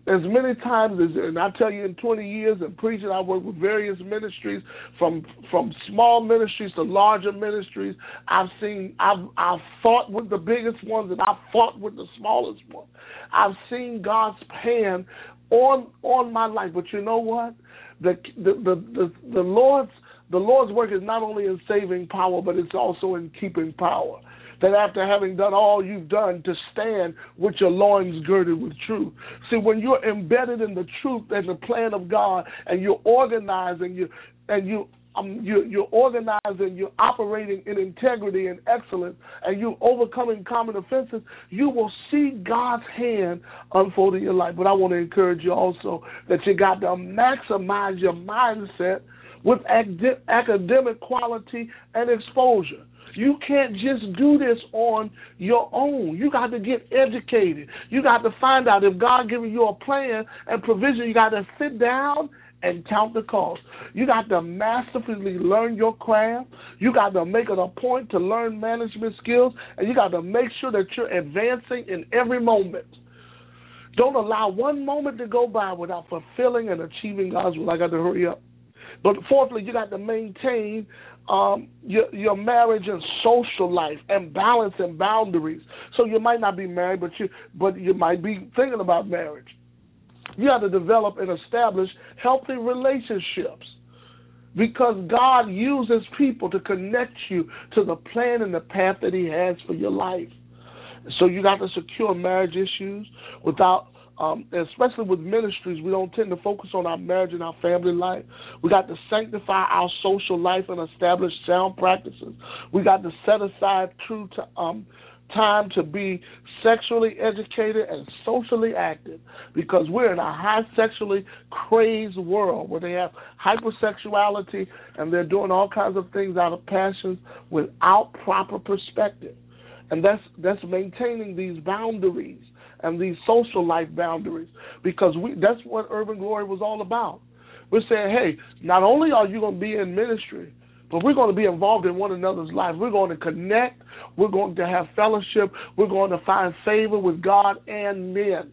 As 0.06 0.20
many 0.24 0.54
times 0.56 1.00
as 1.00 1.16
and 1.16 1.40
I 1.40 1.50
tell 1.58 1.72
you 1.72 1.86
in 1.86 1.96
20 1.96 2.30
years 2.30 2.62
of 2.62 2.76
preaching, 2.76 3.08
I 3.08 3.22
worked 3.22 3.46
with 3.46 3.56
various 3.56 3.98
ministries 4.04 4.62
from 5.00 5.26
from 5.50 5.74
small 5.88 6.22
ministries 6.22 6.74
to 6.74 6.82
larger 6.82 7.32
ministries. 7.32 7.96
I've 8.28 8.50
seen 8.60 8.96
I've 9.00 9.26
I've 9.38 9.62
fought 9.82 10.12
with 10.12 10.30
the 10.30 10.38
biggest 10.38 10.84
ones 10.84 11.10
and 11.12 11.22
I've 11.22 11.38
fought 11.54 11.80
with 11.80 11.96
the 11.96 12.06
smallest 12.18 12.62
ones. 12.70 12.90
I've 13.32 13.56
seen 13.70 14.02
God's 14.02 14.38
hand 14.50 15.06
on 15.52 15.88
on 16.02 16.34
my 16.34 16.48
life. 16.48 16.72
But 16.74 16.92
you 16.92 17.02
know 17.02 17.20
what? 17.20 17.54
The 18.04 18.18
the 18.38 18.54
the 18.54 18.76
the, 18.94 19.12
the 19.34 19.42
Lord's 19.42 19.92
the 20.30 20.38
Lord's 20.38 20.72
work 20.72 20.92
is 20.92 21.02
not 21.02 21.24
only 21.24 21.46
in 21.46 21.60
saving 21.68 22.08
power, 22.08 22.42
but 22.42 22.56
it's 22.56 22.74
also 22.74 23.16
in 23.16 23.32
keeping 23.40 23.74
power. 23.74 24.20
That 24.62 24.74
after 24.74 25.06
having 25.06 25.36
done 25.36 25.54
all 25.54 25.84
you've 25.84 26.08
done, 26.08 26.42
to 26.44 26.54
stand 26.72 27.16
with 27.38 27.56
your 27.60 27.70
loins 27.70 28.26
girded 28.26 28.62
with 28.62 28.74
truth. 28.88 29.12
See, 29.50 29.58
when 29.58 29.80
you're 29.80 30.04
embedded 30.08 30.62
in 30.62 30.74
the 30.74 30.86
truth 31.02 31.24
and 31.32 31.50
the 31.50 31.56
plan 31.56 31.94
of 31.94 32.08
God, 32.08 32.46
and 32.66 32.82
you're 32.82 33.02
organized 33.04 33.82
and 33.82 33.96
you 33.96 34.10
and 34.48 34.68
you 34.68 34.88
um, 35.16 35.40
you, 35.44 35.64
you're 35.66 35.88
organizing, 35.92 36.76
you're 36.76 36.92
operating 37.00 37.64
in 37.66 37.78
integrity 37.78 38.48
and 38.48 38.60
excellence, 38.68 39.16
and 39.46 39.60
you're 39.60 39.78
overcoming 39.82 40.44
common 40.44 40.76
offenses, 40.76 41.22
you 41.50 41.70
will 41.70 41.92
see 42.10 42.32
God's 42.48 42.84
hand 42.96 43.42
unfold 43.74 44.16
in 44.16 44.24
your 44.24 44.34
life. 44.34 44.56
But 44.56 44.68
I 44.68 44.74
want 44.74 44.92
to 44.92 44.98
encourage 44.98 45.44
you 45.44 45.54
also 45.54 46.04
that 46.30 46.40
you 46.46 46.56
got 46.56 46.82
to 46.82 46.88
maximize 46.88 48.00
your 48.00 48.14
mindset 48.14 49.02
with 49.44 49.60
academic 49.68 51.00
quality 51.00 51.70
and 51.94 52.10
exposure. 52.10 52.86
You 53.16 53.38
can't 53.48 53.74
just 53.74 54.18
do 54.18 54.38
this 54.38 54.58
on 54.72 55.12
your 55.38 55.70
own. 55.72 56.18
You 56.18 56.32
got 56.32 56.48
to 56.48 56.60
get 56.60 56.88
educated. 56.92 57.70
You 57.90 58.02
got 58.02 58.20
to 58.20 58.30
find 58.42 58.68
out 58.68 58.84
if 58.84 58.98
God 58.98 59.30
giving 59.30 59.52
you 59.52 59.68
a 59.68 59.76
plan 59.76 60.26
and 60.48 60.64
provision. 60.64 61.04
You 61.08 61.14
got 61.14 61.30
to 61.30 61.46
sit 61.60 61.78
down 61.78 62.30
and 62.64 62.88
count 62.88 63.14
the 63.14 63.22
cost. 63.24 63.62
You 63.94 64.08
got 64.08 64.30
to 64.30 64.42
masterfully 64.42 65.38
learn 65.38 65.76
your 65.76 65.96
craft. 65.96 66.50
You 66.80 66.94
got 66.94 67.10
to 67.14 67.26
make 67.26 67.50
it 67.50 67.60
a 67.60 67.68
point 67.68 68.10
to 68.12 68.18
learn 68.18 68.60
management 68.60 69.16
skills, 69.22 69.54
and 69.78 69.88
you 69.88 69.94
got 69.94 70.10
to 70.10 70.22
make 70.22 70.48
sure 70.60 70.72
that 70.72 70.86
you're 70.98 71.12
advancing 71.12 71.86
in 71.88 72.06
every 72.12 72.40
moment. 72.40 72.88
Don't 73.96 74.16
allow 74.16 74.50
one 74.50 74.84
moment 74.86 75.20
to 75.20 75.28
go 75.28 75.46
by 75.46 75.74
without 75.74 76.06
fulfilling 76.10 76.70
and 76.70 76.82
achieving 76.82 77.30
God's 77.30 77.58
will. 77.58 77.70
I 77.70 77.78
got 77.78 77.92
to 77.92 77.98
hurry 77.98 78.26
up. 78.26 78.42
But 79.04 79.18
fourthly, 79.30 79.62
you 79.62 79.74
got 79.74 79.90
to 79.92 79.98
maintain 79.98 80.88
um, 81.30 81.68
your, 81.86 82.14
your 82.14 82.36
marriage 82.36 82.88
and 82.88 83.04
social 83.24 83.72
life 83.72 83.98
and 84.10 84.34
balance 84.34 84.74
and 84.80 84.98
boundaries. 84.98 85.62
So 85.98 86.06
you 86.06 86.20
might 86.20 86.40
not 86.40 86.58
be 86.58 86.68
married, 86.68 87.02
but 87.02 87.12
you 87.20 87.30
but 87.54 87.80
you 87.80 87.94
might 87.94 88.24
be 88.24 88.50
thinking 88.56 88.80
about 88.80 89.08
marriage. 89.08 89.48
You 90.38 90.50
have 90.50 90.62
to 90.62 90.70
develop 90.70 91.18
and 91.18 91.30
establish 91.30 91.90
healthy 92.22 92.54
relationships 92.54 93.66
because 94.56 94.96
God 95.10 95.50
uses 95.50 96.04
people 96.18 96.50
to 96.50 96.60
connect 96.60 97.14
you 97.30 97.50
to 97.76 97.84
the 97.84 97.96
plan 97.96 98.42
and 98.42 98.54
the 98.54 98.60
path 98.60 98.98
that 99.02 99.14
He 99.14 99.26
has 99.26 99.56
for 99.66 99.74
your 99.74 99.92
life. 99.92 100.30
So 101.20 101.26
you 101.26 101.42
got 101.42 101.58
to 101.58 101.68
secure 101.76 102.14
marriage 102.14 102.56
issues 102.56 103.08
without 103.44 103.88
um, 104.18 104.46
especially 104.54 105.06
with 105.06 105.20
ministries, 105.20 105.82
we 105.82 105.90
don't 105.90 106.14
tend 106.14 106.30
to 106.30 106.36
focus 106.38 106.70
on 106.74 106.86
our 106.86 106.98
marriage 106.98 107.34
and 107.34 107.42
our 107.42 107.56
family 107.62 107.94
life. 107.94 108.24
We 108.62 108.70
got 108.70 108.88
to 108.88 108.96
sanctify 109.10 109.66
our 109.72 109.90
social 110.04 110.40
life 110.40 110.66
and 110.70 110.88
establish 110.92 111.34
sound 111.48 111.78
practices. 111.78 112.34
We 112.72 112.84
got 112.84 113.02
to 113.04 113.10
set 113.26 113.42
aside 113.42 113.90
true 114.08 114.30
to, 114.36 114.48
um, 114.56 114.86
time 115.34 115.70
to 115.76 115.84
be 115.84 116.22
sexually 116.64 117.16
educated 117.20 117.88
and 117.90 118.08
socially 118.26 118.74
active 118.76 119.20
because 119.54 119.88
we're 119.90 120.12
in 120.12 120.20
a 120.20 120.34
high 120.34 120.62
sexually 120.76 121.26
crazed 121.50 122.18
world 122.18 122.70
where 122.70 122.80
they 122.80 122.92
have 122.92 123.12
hypersexuality 123.44 124.68
and 124.98 125.12
they're 125.12 125.26
doing 125.26 125.52
all 125.52 125.70
kinds 125.70 125.98
of 125.98 126.10
things 126.12 126.38
out 126.38 126.54
of 126.54 126.66
passions 126.66 127.20
without 127.50 128.12
proper 128.24 128.58
perspective. 128.58 129.36
And 129.92 130.04
that's 130.04 130.22
that's 130.38 130.64
maintaining 130.68 131.36
these 131.36 131.62
boundaries 131.64 132.42
and 132.82 133.00
these 133.00 133.16
social 133.28 133.66
life 133.66 133.88
boundaries 133.96 134.50
because 134.84 135.16
we 135.18 135.34
that's 135.36 135.60
what 135.66 135.88
urban 135.92 136.18
glory 136.18 136.46
was 136.46 136.62
all 136.62 136.82
about. 136.82 137.20
We're 137.70 137.82
saying, 137.90 138.16
hey, 138.16 138.38
not 138.62 138.84
only 138.84 139.12
are 139.12 139.28
you 139.28 139.40
going 139.40 139.56
to 139.56 139.60
be 139.60 139.76
in 139.76 139.96
ministry, 139.96 140.54
but 140.94 141.04
we're 141.04 141.16
going 141.16 141.30
to 141.30 141.36
be 141.36 141.46
involved 141.46 141.88
in 141.88 141.96
one 141.96 142.12
another's 142.12 142.52
life. 142.54 142.76
We're 142.78 142.92
going 142.92 143.10
to 143.10 143.18
connect. 143.18 143.82
We're 144.16 144.28
going 144.28 144.56
to 144.58 144.68
have 144.68 144.86
fellowship. 144.96 145.52
We're 145.76 145.88
going 145.88 146.12
to 146.12 146.20
find 146.24 146.54
favor 146.64 147.00
with 147.00 147.20
God 147.20 147.58
and 147.68 148.14
men. 148.14 148.52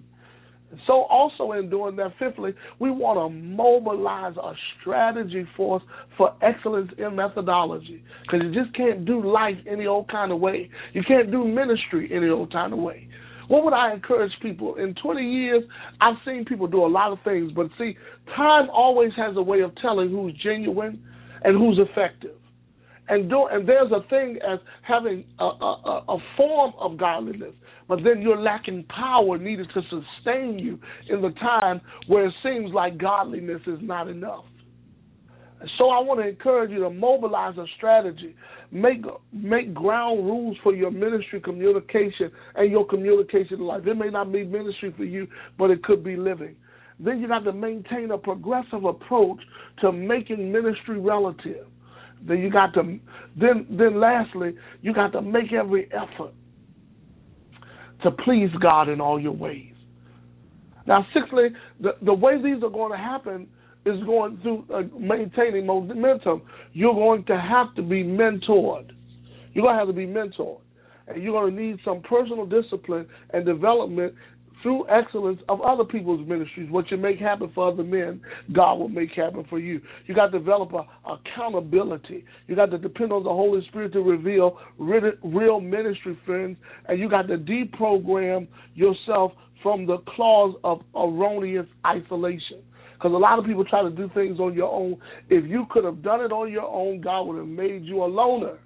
So, 0.87 1.03
also 1.03 1.53
in 1.53 1.69
doing 1.69 1.97
that, 1.97 2.13
fifthly, 2.19 2.55
we 2.79 2.91
want 2.91 3.19
to 3.19 3.29
mobilize 3.29 4.37
a 4.37 4.55
strategy 4.81 5.47
force 5.55 5.83
for 6.17 6.35
excellence 6.41 6.91
in 6.97 7.15
methodology 7.15 8.03
because 8.23 8.41
you 8.43 8.55
just 8.55 8.75
can't 8.75 9.05
do 9.05 9.23
life 9.23 9.57
any 9.69 9.87
old 9.87 10.09
kind 10.09 10.33
of 10.33 10.41
way. 10.41 10.71
You 10.95 11.03
can't 11.07 11.31
do 11.31 11.45
ministry 11.45 12.09
any 12.11 12.29
old 12.29 12.53
kind 12.53 12.73
of 12.73 12.79
way. 12.79 13.07
What 13.49 13.65
would 13.65 13.75
I 13.75 13.93
encourage 13.93 14.33
people? 14.41 14.77
In 14.77 14.95
20 14.95 15.23
years, 15.23 15.65
I've 16.01 16.17
seen 16.25 16.45
people 16.47 16.69
do 16.69 16.87
a 16.87 16.89
lot 16.89 17.13
of 17.13 17.19
things, 17.23 17.51
but 17.53 17.67
see, 17.77 17.97
time 18.37 18.71
always 18.71 19.11
has 19.17 19.37
a 19.37 19.43
way 19.43 19.61
of 19.61 19.73
telling 19.83 20.09
who's 20.09 20.33
genuine 20.43 21.03
and 21.45 21.57
who's 21.57 21.79
effective. 21.79 22.37
And 23.09 23.29
do, 23.29 23.49
and 23.51 23.69
there's 23.69 23.91
a 23.91 24.09
thing 24.09 24.39
as 24.49 24.61
having 24.83 25.25
a, 25.41 25.45
a, 25.45 26.05
a 26.09 26.19
form 26.37 26.73
of 26.79 26.97
godliness, 26.97 27.55
but 27.89 27.99
then 28.05 28.23
you're 28.23 28.41
lacking 28.41 28.85
power 28.85 29.37
needed 29.37 29.69
to 29.75 29.83
sustain 29.83 30.61
you 30.61 30.79
in 31.09 31.21
the 31.21 31.31
time 31.41 31.81
where 32.07 32.27
it 32.27 32.35
seems 32.45 32.73
like 32.73 32.99
godliness 32.99 33.63
is 33.67 33.81
not 33.83 34.07
enough. 34.07 34.45
So 35.77 35.91
I 35.91 36.01
want 36.01 36.21
to 36.21 36.29
encourage 36.29 36.71
you 36.71 36.81
to 36.81 36.91
mobilize 36.91 37.59
a 37.59 37.67
strategy, 37.77 38.35
make 38.71 39.03
make 39.33 39.75
ground 39.75 40.25
rules 40.25 40.57
for 40.63 40.75
your 40.75 40.91
ministry 40.91 41.41
communication 41.41 42.31
and 42.55 42.71
your 42.71 42.87
communication 42.87 43.61
life. 43.61 43.87
It 43.87 43.95
may 43.95 44.09
not 44.09 44.33
be 44.33 44.45
ministry 44.45 44.95
for 44.97 45.05
you, 45.05 45.27
but 45.59 45.71
it 45.71 45.83
could 45.83 46.03
be 46.03 46.17
living. 46.17 46.57
Then 47.03 47.21
you 47.21 47.29
got 47.29 47.45
to 47.45 47.53
maintain 47.53 48.11
a 48.11 48.19
progressive 48.19 48.85
approach 48.85 49.41
to 49.81 49.91
making 49.91 50.53
ministry 50.53 51.01
relative. 51.01 51.67
Then 52.23 52.39
you 52.39 52.51
got 52.51 52.75
to 52.75 52.99
then 53.37 53.67
then 53.71 53.99
lastly, 53.99 54.55
you 54.83 54.93
got 54.93 55.13
to 55.13 55.23
make 55.23 55.53
every 55.53 55.91
effort 55.93 56.35
to 58.03 58.11
please 58.11 58.51
God 58.61 58.89
in 58.89 59.01
all 59.01 59.19
your 59.19 59.33
ways. 59.33 59.73
Now, 60.87 61.07
sixthly, 61.15 61.49
the, 61.81 61.93
the 62.03 62.15
way 62.15 62.37
these 62.43 62.63
are 62.63 62.71
going 62.71 62.93
to 62.93 62.99
happen 62.99 63.47
is 63.87 64.03
going 64.05 64.39
through 64.43 64.65
uh, 64.75 64.83
maintaining 64.99 65.67
momentum, 65.67 66.43
you're 66.73 66.95
going 66.95 67.25
to 67.25 67.41
have 67.41 67.75
to 67.77 67.83
be 67.83 68.03
mentored. 68.03 68.91
You're 69.53 69.65
going 69.65 69.75
to 69.75 69.79
have 69.79 69.89
to 69.89 69.95
be 69.95 70.07
mentored. 70.07 70.61
And 71.09 71.23
you're 71.23 71.33
going 71.33 71.55
to 71.55 71.63
need 71.63 71.79
some 71.85 72.03
personal 72.03 72.47
discipline 72.47 73.07
and 73.33 73.45
development 73.45 74.15
through 74.63 74.89
excellence 74.89 75.41
of 75.49 75.61
other 75.61 75.85
people's 75.85 76.27
ministries. 76.27 76.71
What 76.71 76.91
you 76.91 76.97
make 76.97 77.19
happen 77.19 77.51
for 77.55 77.73
other 77.73 77.83
men, 77.83 78.21
God 78.53 78.75
will 78.75 78.89
make 78.89 79.11
happen 79.13 79.45
for 79.49 79.59
you. 79.59 79.81
You 80.07 80.15
got 80.15 80.29
to 80.29 80.39
develop 80.39 80.73
a, 80.73 80.87
accountability. 81.11 82.25
You 82.47 82.57
got 82.57 82.71
to 82.71 82.79
depend 82.79 83.13
on 83.13 83.25
the 83.25 83.31
Holy 83.31 83.67
Spirit 83.69 83.93
to 83.95 84.01
reveal 84.01 84.59
real 84.79 85.61
ministry 85.61 86.19
friends, 86.27 86.57
and 86.89 86.99
you 86.99 87.09
got 87.09 87.29
to 87.29 87.39
deprogram 87.39 88.49
yourself 88.75 89.33
from 89.63 89.87
the 89.87 89.99
clause 90.17 90.55
of 90.65 90.81
erroneous 90.95 91.67
isolation. 91.87 92.63
Because 92.95 93.13
a 93.13 93.19
lot 93.19 93.39
of 93.39 93.47
people 93.47 93.65
try 93.65 93.83
to 93.83 93.91
do 93.91 94.11
things 94.13 94.39
on 94.39 94.55
your 94.55 94.71
own. 94.71 94.99
If 95.31 95.49
you 95.49 95.67
could 95.71 95.85
have 95.85 96.03
done 96.03 96.21
it 96.21 96.33
on 96.33 96.53
your 96.53 96.67
own, 96.67 97.01
God 97.01 97.23
would 97.23 97.39
have 97.39 97.49
made 97.49 97.85
you 97.85 98.05
a 98.05 98.07
loner. 98.07 98.59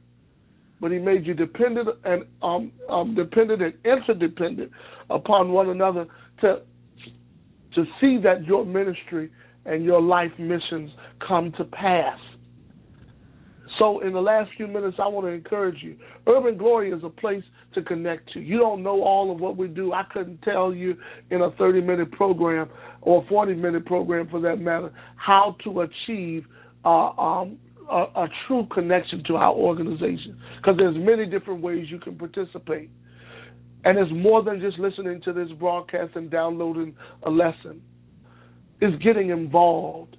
But 0.81 0.91
He 0.91 0.99
made 0.99 1.25
you 1.25 1.35
dependent 1.35 1.89
and 2.05 2.25
um, 2.43 2.73
um, 2.91 3.15
dependent 3.15 3.63
and 3.63 3.75
interdependent 3.85 4.73
upon 5.11 5.53
one 5.53 5.69
another 5.71 6.07
to 6.41 6.63
to 7.75 7.85
see 8.01 8.19
that 8.23 8.45
your 8.45 8.65
ministry 8.65 9.31
and 9.67 9.85
your 9.85 10.01
life 10.01 10.31
missions 10.39 10.91
come 11.27 11.53
to 11.59 11.65
pass. 11.65 12.19
So, 13.79 14.01
in 14.01 14.13
the 14.13 14.21
last 14.21 14.51
few 14.57 14.69
minutes, 14.69 14.99
I 15.03 15.09
want 15.09 15.27
to 15.27 15.33
encourage 15.33 15.83
you. 15.83 15.97
Urban 16.29 16.57
Glory 16.57 16.93
is 16.93 17.03
a 17.03 17.09
place 17.09 17.43
to 17.75 17.83
connect 17.83 18.33
to. 18.33 18.41
You 18.41 18.59
don't 18.59 18.85
know 18.85 19.03
all 19.03 19.33
of 19.33 19.41
what 19.41 19.57
we 19.57 19.67
do. 19.67 19.93
I 19.93 20.05
couldn't 20.13 20.43
tell 20.43 20.73
you 20.73 20.97
in 21.31 21.41
a 21.41 21.51
30 21.53 21.81
minute 21.81 22.13
program 22.13 22.69
or 23.03 23.25
40 23.29 23.55
minute 23.55 23.85
program 23.85 24.29
for 24.29 24.41
that 24.43 24.61
matter 24.61 24.93
how 25.17 25.57
to 25.65 25.81
achieve 25.81 26.45
uh, 26.85 27.11
um, 27.19 27.59
a, 27.91 27.97
a 27.97 28.29
true 28.47 28.67
connection 28.73 29.25
to 29.27 29.37
our 29.37 29.53
organization 29.53 30.39
because 30.57 30.77
there's 30.77 30.97
many 30.97 31.27
different 31.27 31.61
ways 31.61 31.87
you 31.91 31.99
can 31.99 32.17
participate. 32.17 32.91
And 33.85 33.99
it's 33.99 34.13
more 34.13 34.43
than 34.43 34.61
just 34.61 34.79
listening 34.79 35.21
to 35.23 35.33
this 35.33 35.49
broadcast 35.59 36.13
and 36.17 36.31
downloading 36.31 36.97
a 37.25 37.31
lesson. 37.31 37.83
It's 38.81 39.03
getting 39.03 39.31
involved 39.31 40.17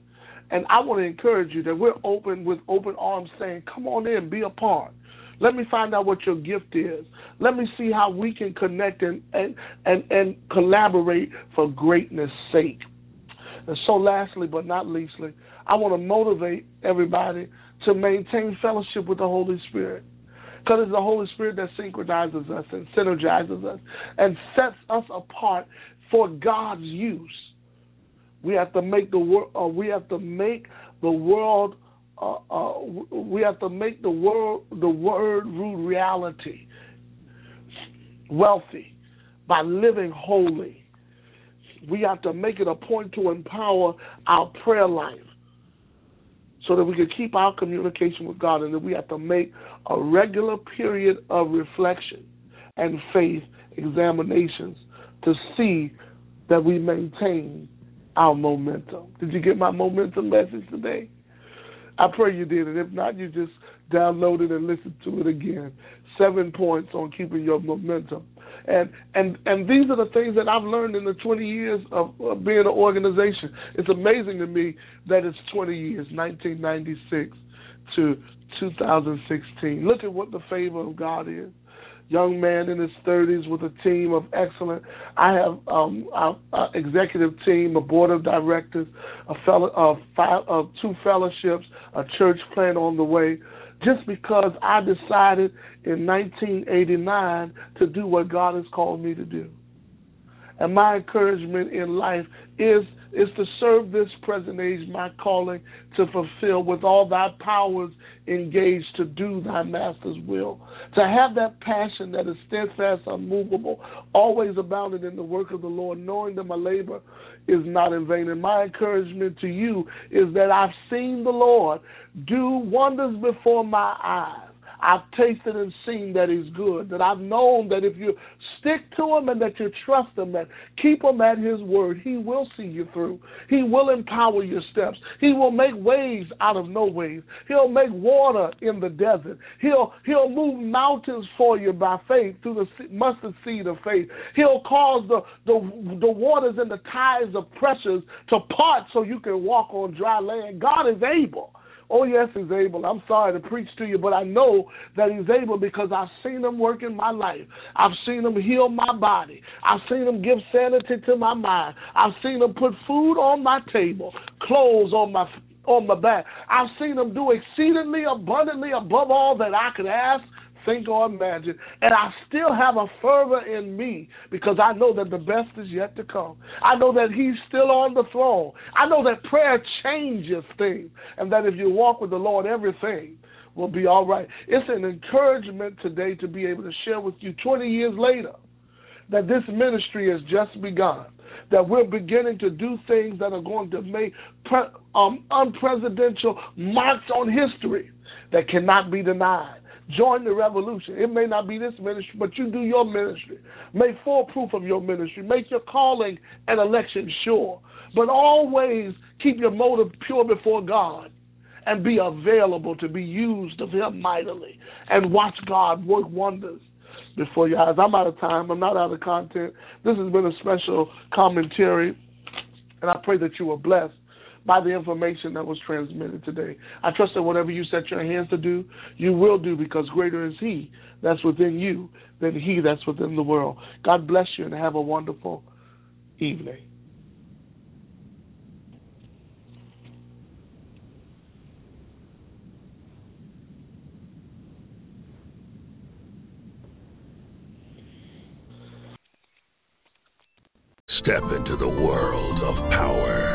and 0.51 0.65
I 0.69 0.79
want 0.81 0.99
to 0.99 1.05
encourage 1.05 1.53
you 1.53 1.63
that 1.63 1.75
we're 1.75 1.95
open 2.03 2.45
with 2.45 2.59
open 2.67 2.95
arms 2.99 3.29
saying, 3.39 3.63
come 3.73 3.87
on 3.87 4.05
in, 4.07 4.29
be 4.29 4.41
a 4.41 4.49
part. 4.49 4.93
Let 5.39 5.55
me 5.55 5.63
find 5.69 5.93
out 5.93 6.05
what 6.05 6.25
your 6.25 6.35
gift 6.35 6.75
is. 6.75 7.05
Let 7.39 7.57
me 7.57 7.67
see 7.77 7.91
how 7.91 8.09
we 8.09 8.33
can 8.33 8.53
connect 8.53 9.01
and, 9.01 9.21
and, 9.33 9.55
and, 9.85 10.09
and 10.09 10.35
collaborate 10.49 11.29
for 11.55 11.69
greatness' 11.69 12.29
sake. 12.53 12.79
And 13.67 13.77
so, 13.85 13.93
lastly 13.93 14.47
but 14.47 14.65
not 14.65 14.87
leastly, 14.87 15.33
I 15.67 15.75
want 15.75 15.93
to 15.93 15.97
motivate 15.97 16.65
everybody 16.83 17.49
to 17.85 17.93
maintain 17.93 18.57
fellowship 18.61 19.07
with 19.07 19.17
the 19.17 19.27
Holy 19.27 19.61
Spirit. 19.69 20.03
Because 20.65 20.79
it's 20.81 20.91
the 20.91 21.01
Holy 21.01 21.27
Spirit 21.35 21.57
that 21.57 21.69
synchronizes 21.77 22.49
us 22.49 22.65
and 22.71 22.87
synergizes 22.97 23.63
us 23.63 23.79
and 24.17 24.35
sets 24.55 24.75
us 24.89 25.03
apart 25.13 25.67
for 26.09 26.27
God's 26.27 26.81
use. 26.81 27.29
We 28.41 28.55
have 28.55 28.73
to 28.73 28.81
make 28.81 29.11
the 29.11 29.19
world. 29.19 29.51
Uh, 29.55 29.67
we 29.67 29.87
have 29.89 30.09
to 30.09 30.17
make 30.17 30.65
the 31.03 31.11
world. 31.11 31.75
Uh, 32.19 32.37
uh, 32.49 32.81
we 33.11 33.41
have 33.41 33.59
to 33.59 33.69
make 33.69 34.01
the 34.01 34.09
world 34.09 34.63
the 34.71 34.89
word 34.89 35.45
root 35.45 35.85
reality. 35.85 36.67
Wealthy 38.31 38.95
by 39.47 39.61
living 39.61 40.11
holy. 40.15 40.83
We 41.87 42.01
have 42.01 42.23
to 42.23 42.33
make 42.33 42.59
it 42.59 42.67
a 42.67 42.73
point 42.73 43.13
to 43.13 43.29
empower 43.29 43.93
our 44.25 44.51
prayer 44.63 44.87
life 44.87 45.19
so 46.67 46.75
that 46.75 46.83
we 46.83 46.95
can 46.95 47.09
keep 47.15 47.35
our 47.35 47.53
communication 47.53 48.25
with 48.25 48.39
God, 48.39 48.63
and 48.63 48.73
that 48.73 48.79
we 48.79 48.93
have 48.93 49.07
to 49.09 49.19
make 49.19 49.53
a 49.87 50.01
regular 50.01 50.57
period 50.57 51.17
of 51.29 51.51
reflection 51.51 52.25
and 52.77 52.99
faith 53.13 53.43
examinations 53.77 54.77
to 55.23 55.33
see 55.57 55.91
that 56.49 56.63
we 56.63 56.79
maintain 56.79 57.67
our 58.15 58.35
momentum. 58.35 59.07
Did 59.19 59.33
you 59.33 59.39
get 59.39 59.57
my 59.57 59.71
momentum 59.71 60.29
message 60.29 60.69
today? 60.69 61.09
I 61.97 62.07
pray 62.13 62.35
you 62.35 62.45
did, 62.45 62.67
and 62.67 62.77
if 62.77 62.91
not, 62.91 63.17
you 63.17 63.29
just 63.29 63.51
download 63.91 64.41
it 64.41 64.51
and 64.51 64.67
listen 64.67 64.93
to 65.05 65.21
it 65.21 65.27
again. 65.27 65.71
Seven 66.17 66.51
points 66.51 66.89
on 66.93 67.11
keeping 67.11 67.43
your 67.43 67.59
momentum, 67.59 68.25
and 68.67 68.89
and 69.15 69.37
and 69.45 69.69
these 69.69 69.89
are 69.89 69.97
the 69.97 70.09
things 70.13 70.35
that 70.35 70.47
I've 70.47 70.63
learned 70.63 70.95
in 70.95 71.03
the 71.03 71.13
20 71.13 71.45
years 71.45 71.81
of, 71.91 72.13
of 72.21 72.43
being 72.43 72.59
an 72.59 72.67
organization. 72.67 73.53
It's 73.75 73.89
amazing 73.89 74.39
to 74.39 74.47
me 74.47 74.75
that 75.07 75.25
it's 75.25 75.37
20 75.53 75.77
years, 75.77 76.07
1996 76.11 77.35
to 77.95 78.21
2016. 78.59 79.85
Look 79.85 80.03
at 80.03 80.13
what 80.13 80.31
the 80.31 80.39
favor 80.49 80.79
of 80.79 80.95
God 80.95 81.27
is 81.27 81.49
young 82.09 82.39
man 82.39 82.69
in 82.69 82.79
his 82.79 82.91
30s 83.05 83.47
with 83.49 83.61
a 83.63 83.73
team 83.83 84.13
of 84.13 84.25
excellent. 84.33 84.83
I 85.17 85.33
have 85.33 85.57
um, 85.67 86.07
a, 86.13 86.67
executive 86.73 87.33
team, 87.45 87.75
a 87.75 87.81
board 87.81 88.11
of 88.11 88.23
directors, 88.23 88.87
a 89.27 89.33
fellow, 89.45 89.67
uh, 89.69 89.99
five, 90.15 90.43
uh, 90.47 90.63
two 90.81 90.93
fellowships, 91.03 91.65
a 91.95 92.03
church 92.17 92.39
plan 92.53 92.77
on 92.77 92.97
the 92.97 93.03
way. 93.03 93.39
Just 93.83 94.05
because 94.07 94.51
I 94.61 94.81
decided 94.81 95.51
in 95.83 96.05
1989 96.05 97.53
to 97.79 97.87
do 97.87 98.07
what 98.07 98.29
God 98.29 98.55
has 98.55 98.65
called 98.73 99.03
me 99.03 99.13
to 99.15 99.25
do. 99.25 99.49
And 100.59 100.73
my 100.73 100.97
encouragement 100.97 101.73
in 101.73 101.97
life 101.97 102.25
is 102.57 102.83
is 103.15 103.29
to 103.37 103.45
serve 103.61 103.91
this 103.91 104.09
present 104.23 104.59
age, 104.59 104.87
my 104.89 105.09
calling 105.23 105.61
to 105.95 106.05
fulfill 106.07 106.63
with 106.63 106.83
all 106.83 107.07
thy 107.07 107.29
powers 107.39 107.91
engaged 108.27 108.87
to 108.97 109.05
do 109.05 109.41
thy 109.41 109.63
master's 109.63 110.17
will. 110.27 110.59
To 110.95 111.01
have 111.01 111.33
that 111.35 111.59
passion 111.61 112.11
that 112.11 112.27
is 112.27 112.35
steadfast, 112.47 113.03
unmovable, 113.07 113.79
always 114.13 114.57
abounding 114.57 115.03
in 115.03 115.15
the 115.15 115.23
work 115.23 115.51
of 115.51 115.61
the 115.61 115.67
Lord, 115.67 115.97
knowing 115.97 116.35
that 116.35 116.43
my 116.43 116.55
labor 116.55 116.99
is 117.47 117.61
not 117.63 117.93
in 117.93 118.05
vain. 118.05 118.29
And 118.29 118.41
my 118.41 118.63
encouragement 118.63 119.39
to 119.39 119.47
you 119.47 119.87
is 120.11 120.33
that 120.33 120.51
I've 120.51 120.75
seen 120.89 121.23
the 121.23 121.29
Lord 121.29 121.79
do 122.27 122.49
wonders 122.49 123.15
before 123.21 123.63
my 123.63 123.95
eyes. 124.03 124.49
I've 124.81 125.01
tasted 125.17 125.55
and 125.55 125.73
seen 125.85 126.13
that 126.13 126.29
He's 126.29 126.51
good. 126.53 126.89
That 126.89 127.01
I've 127.01 127.19
known 127.19 127.69
that 127.69 127.83
if 127.83 127.97
you 127.97 128.13
stick 128.59 128.81
to 128.97 129.17
Him 129.17 129.29
and 129.29 129.41
that 129.41 129.59
you 129.59 129.69
trust 129.85 130.17
Him 130.17 130.35
and 130.35 130.47
keep 130.81 131.03
Him 131.03 131.21
at 131.21 131.37
His 131.37 131.61
word, 131.61 132.01
He 132.03 132.17
will 132.17 132.47
see 132.57 132.63
you 132.63 132.87
through. 132.93 133.19
He 133.49 133.63
will 133.63 133.89
empower 133.89 134.43
your 134.43 134.61
steps. 134.71 134.97
He 135.19 135.33
will 135.33 135.51
make 135.51 135.73
ways 135.75 136.25
out 136.41 136.57
of 136.57 136.67
no 136.69 136.85
ways. 136.85 137.21
He'll 137.47 137.69
make 137.69 137.89
water 137.91 138.51
in 138.61 138.79
the 138.79 138.89
desert. 138.89 139.37
He'll 139.61 139.93
He'll 140.05 140.29
move 140.29 140.59
mountains 140.59 141.25
for 141.37 141.57
you 141.57 141.73
by 141.73 141.97
faith 142.07 142.35
through 142.43 142.65
the 142.65 142.87
mustard 142.89 143.33
seed 143.43 143.67
of 143.67 143.77
faith. 143.83 144.07
He'll 144.35 144.61
cause 144.61 145.07
the 145.07 145.21
the 145.45 145.97
the 145.99 146.11
waters 146.11 146.55
and 146.57 146.69
the 146.69 146.79
tides 146.91 147.35
of 147.35 147.51
pressures 147.53 148.03
to 148.29 148.39
part 148.55 148.83
so 148.93 149.03
you 149.03 149.19
can 149.19 149.43
walk 149.43 149.73
on 149.73 149.93
dry 149.95 150.19
land. 150.19 150.59
God 150.59 150.87
is 150.87 151.01
able. 151.03 151.51
Oh, 151.89 152.03
yes, 152.03 152.29
he's 152.33 152.51
able. 152.51 152.85
I'm 152.85 153.01
sorry 153.07 153.39
to 153.39 153.47
preach 153.47 153.67
to 153.77 153.85
you, 153.85 153.97
but 153.97 154.13
I 154.13 154.23
know 154.23 154.69
that 154.97 155.09
he's 155.11 155.29
able 155.29 155.57
because 155.57 155.89
I've 155.95 156.09
seen 156.23 156.43
him 156.43 156.57
work 156.57 156.83
in 156.83 156.95
my 156.95 157.11
life. 157.11 157.47
I've 157.75 157.91
seen 158.05 158.25
him 158.25 158.35
heal 158.41 158.69
my 158.69 158.95
body. 158.99 159.41
I've 159.63 159.81
seen 159.89 160.07
him 160.07 160.21
give 160.21 160.39
sanity 160.51 161.05
to 161.05 161.15
my 161.15 161.33
mind. 161.33 161.75
I've 161.95 162.13
seen 162.23 162.41
him 162.41 162.53
put 162.53 162.73
food 162.87 163.19
on 163.19 163.43
my 163.43 163.59
table, 163.71 164.13
clothes 164.41 164.93
on 164.93 165.11
my 165.11 165.27
on 165.67 165.87
my 165.87 165.95
back. 165.95 166.25
I've 166.49 166.69
seen 166.79 166.97
him 166.97 167.13
do 167.13 167.31
exceedingly 167.31 168.03
abundantly 168.09 168.69
above 168.71 169.09
all 169.09 169.35
that 169.39 169.53
I 169.55 169.71
could 169.75 169.87
ask 169.87 170.23
think 170.65 170.87
or 170.87 171.05
imagine. 171.05 171.57
And 171.81 171.93
I 171.93 172.09
still 172.27 172.53
have 172.53 172.77
a 172.77 172.87
fervor 173.01 173.45
in 173.45 173.75
me 173.77 174.09
because 174.31 174.57
I 174.61 174.73
know 174.73 174.93
that 174.95 175.09
the 175.09 175.17
best 175.17 175.57
is 175.57 175.67
yet 175.69 175.95
to 175.97 176.03
come. 176.03 176.37
I 176.63 176.75
know 176.75 176.93
that 176.93 177.09
He's 177.15 177.35
still 177.47 177.71
on 177.71 177.93
the 177.93 178.03
throne. 178.11 178.51
I 178.75 178.87
know 178.87 179.03
that 179.03 179.23
prayer 179.29 179.61
changes 179.83 180.43
things, 180.57 180.89
and 181.17 181.31
that 181.31 181.45
if 181.45 181.55
you 181.55 181.69
walk 181.69 182.01
with 182.01 182.09
the 182.09 182.17
Lord, 182.17 182.45
everything 182.45 183.17
will 183.55 183.67
be 183.69 183.87
all 183.87 184.05
right. 184.05 184.27
It's 184.47 184.69
an 184.69 184.83
encouragement 184.83 185.77
today 185.81 186.15
to 186.15 186.27
be 186.27 186.45
able 186.45 186.63
to 186.63 186.71
share 186.83 186.99
with 186.99 187.15
you 187.19 187.33
20 187.43 187.69
years 187.69 187.93
later 187.97 188.33
that 189.09 189.27
this 189.27 189.43
ministry 189.51 190.11
has 190.11 190.21
just 190.23 190.61
begun. 190.61 191.05
That 191.51 191.67
we're 191.67 191.85
beginning 191.85 192.39
to 192.39 192.49
do 192.49 192.77
things 192.87 193.19
that 193.19 193.31
are 193.31 193.41
going 193.41 193.69
to 193.71 193.81
make 193.81 194.13
pre- 194.45 194.71
um, 194.95 195.25
unpresidential 195.31 196.37
marks 196.55 197.05
on 197.13 197.31
history 197.31 197.91
that 198.31 198.49
cannot 198.49 198.91
be 198.91 199.03
denied. 199.03 199.59
Join 199.89 200.23
the 200.23 200.33
revolution. 200.33 200.97
It 200.97 201.11
may 201.11 201.27
not 201.27 201.47
be 201.47 201.59
this 201.59 201.73
ministry, 201.79 202.15
but 202.17 202.37
you 202.37 202.49
do 202.49 202.61
your 202.61 202.85
ministry. 202.85 203.37
Make 203.73 203.95
full 204.03 204.25
proof 204.25 204.53
of 204.53 204.63
your 204.63 204.81
ministry. 204.81 205.21
Make 205.21 205.51
your 205.51 205.59
calling 205.59 206.17
and 206.47 206.59
election 206.59 207.11
sure. 207.23 207.61
But 207.93 208.09
always 208.09 208.93
keep 209.21 209.37
your 209.37 209.51
motive 209.51 209.91
pure 210.07 210.25
before 210.25 210.63
God 210.63 211.11
and 211.67 211.83
be 211.83 211.99
available 212.01 212.75
to 212.77 212.89
be 212.89 213.03
used 213.03 213.61
of 213.61 213.69
Him 213.69 214.01
mightily 214.01 214.59
and 214.89 215.11
watch 215.11 215.35
God 215.45 215.85
work 215.85 216.09
wonders 216.09 216.61
before 217.15 217.47
your 217.47 217.59
eyes. 217.59 217.75
I'm 217.77 217.93
out 217.93 218.07
of 218.07 218.19
time. 218.19 218.49
I'm 218.49 218.59
not 218.59 218.75
out 218.75 218.91
of 218.91 218.99
content. 219.01 219.53
This 219.83 219.97
has 219.97 220.11
been 220.11 220.25
a 220.25 220.31
special 220.39 220.91
commentary, 221.13 221.95
and 222.81 222.91
I 222.91 222.99
pray 223.03 223.17
that 223.19 223.31
you 223.39 223.45
were 223.45 223.57
blessed 223.57 223.93
by 224.45 224.61
the 224.61 224.69
information 224.69 225.33
that 225.33 225.45
was 225.45 225.59
transmitted 225.65 226.23
today. 226.23 226.57
I 226.83 226.91
trust 226.95 227.13
that 227.15 227.23
whatever 227.23 227.51
you 227.51 227.63
set 227.65 227.89
your 227.89 228.03
hands 228.03 228.29
to 228.29 228.37
do, 228.37 228.63
you 228.97 229.11
will 229.13 229.37
do 229.37 229.55
because 229.55 229.87
greater 229.89 230.25
is 230.25 230.33
He 230.39 230.71
that's 231.01 231.23
within 231.23 231.59
you 231.59 231.89
than 232.21 232.39
He 232.39 232.59
that's 232.63 232.85
within 232.85 233.15
the 233.15 233.23
world. 233.23 233.57
God 233.83 234.07
bless 234.07 234.27
you 234.37 234.45
and 234.45 234.53
have 234.53 234.75
a 234.75 234.81
wonderful 234.81 235.43
evening. 236.19 236.63
Step 251.05 251.31
into 251.33 251.55
the 251.55 251.67
world 251.67 252.39
of 252.39 252.67
power, 252.71 253.34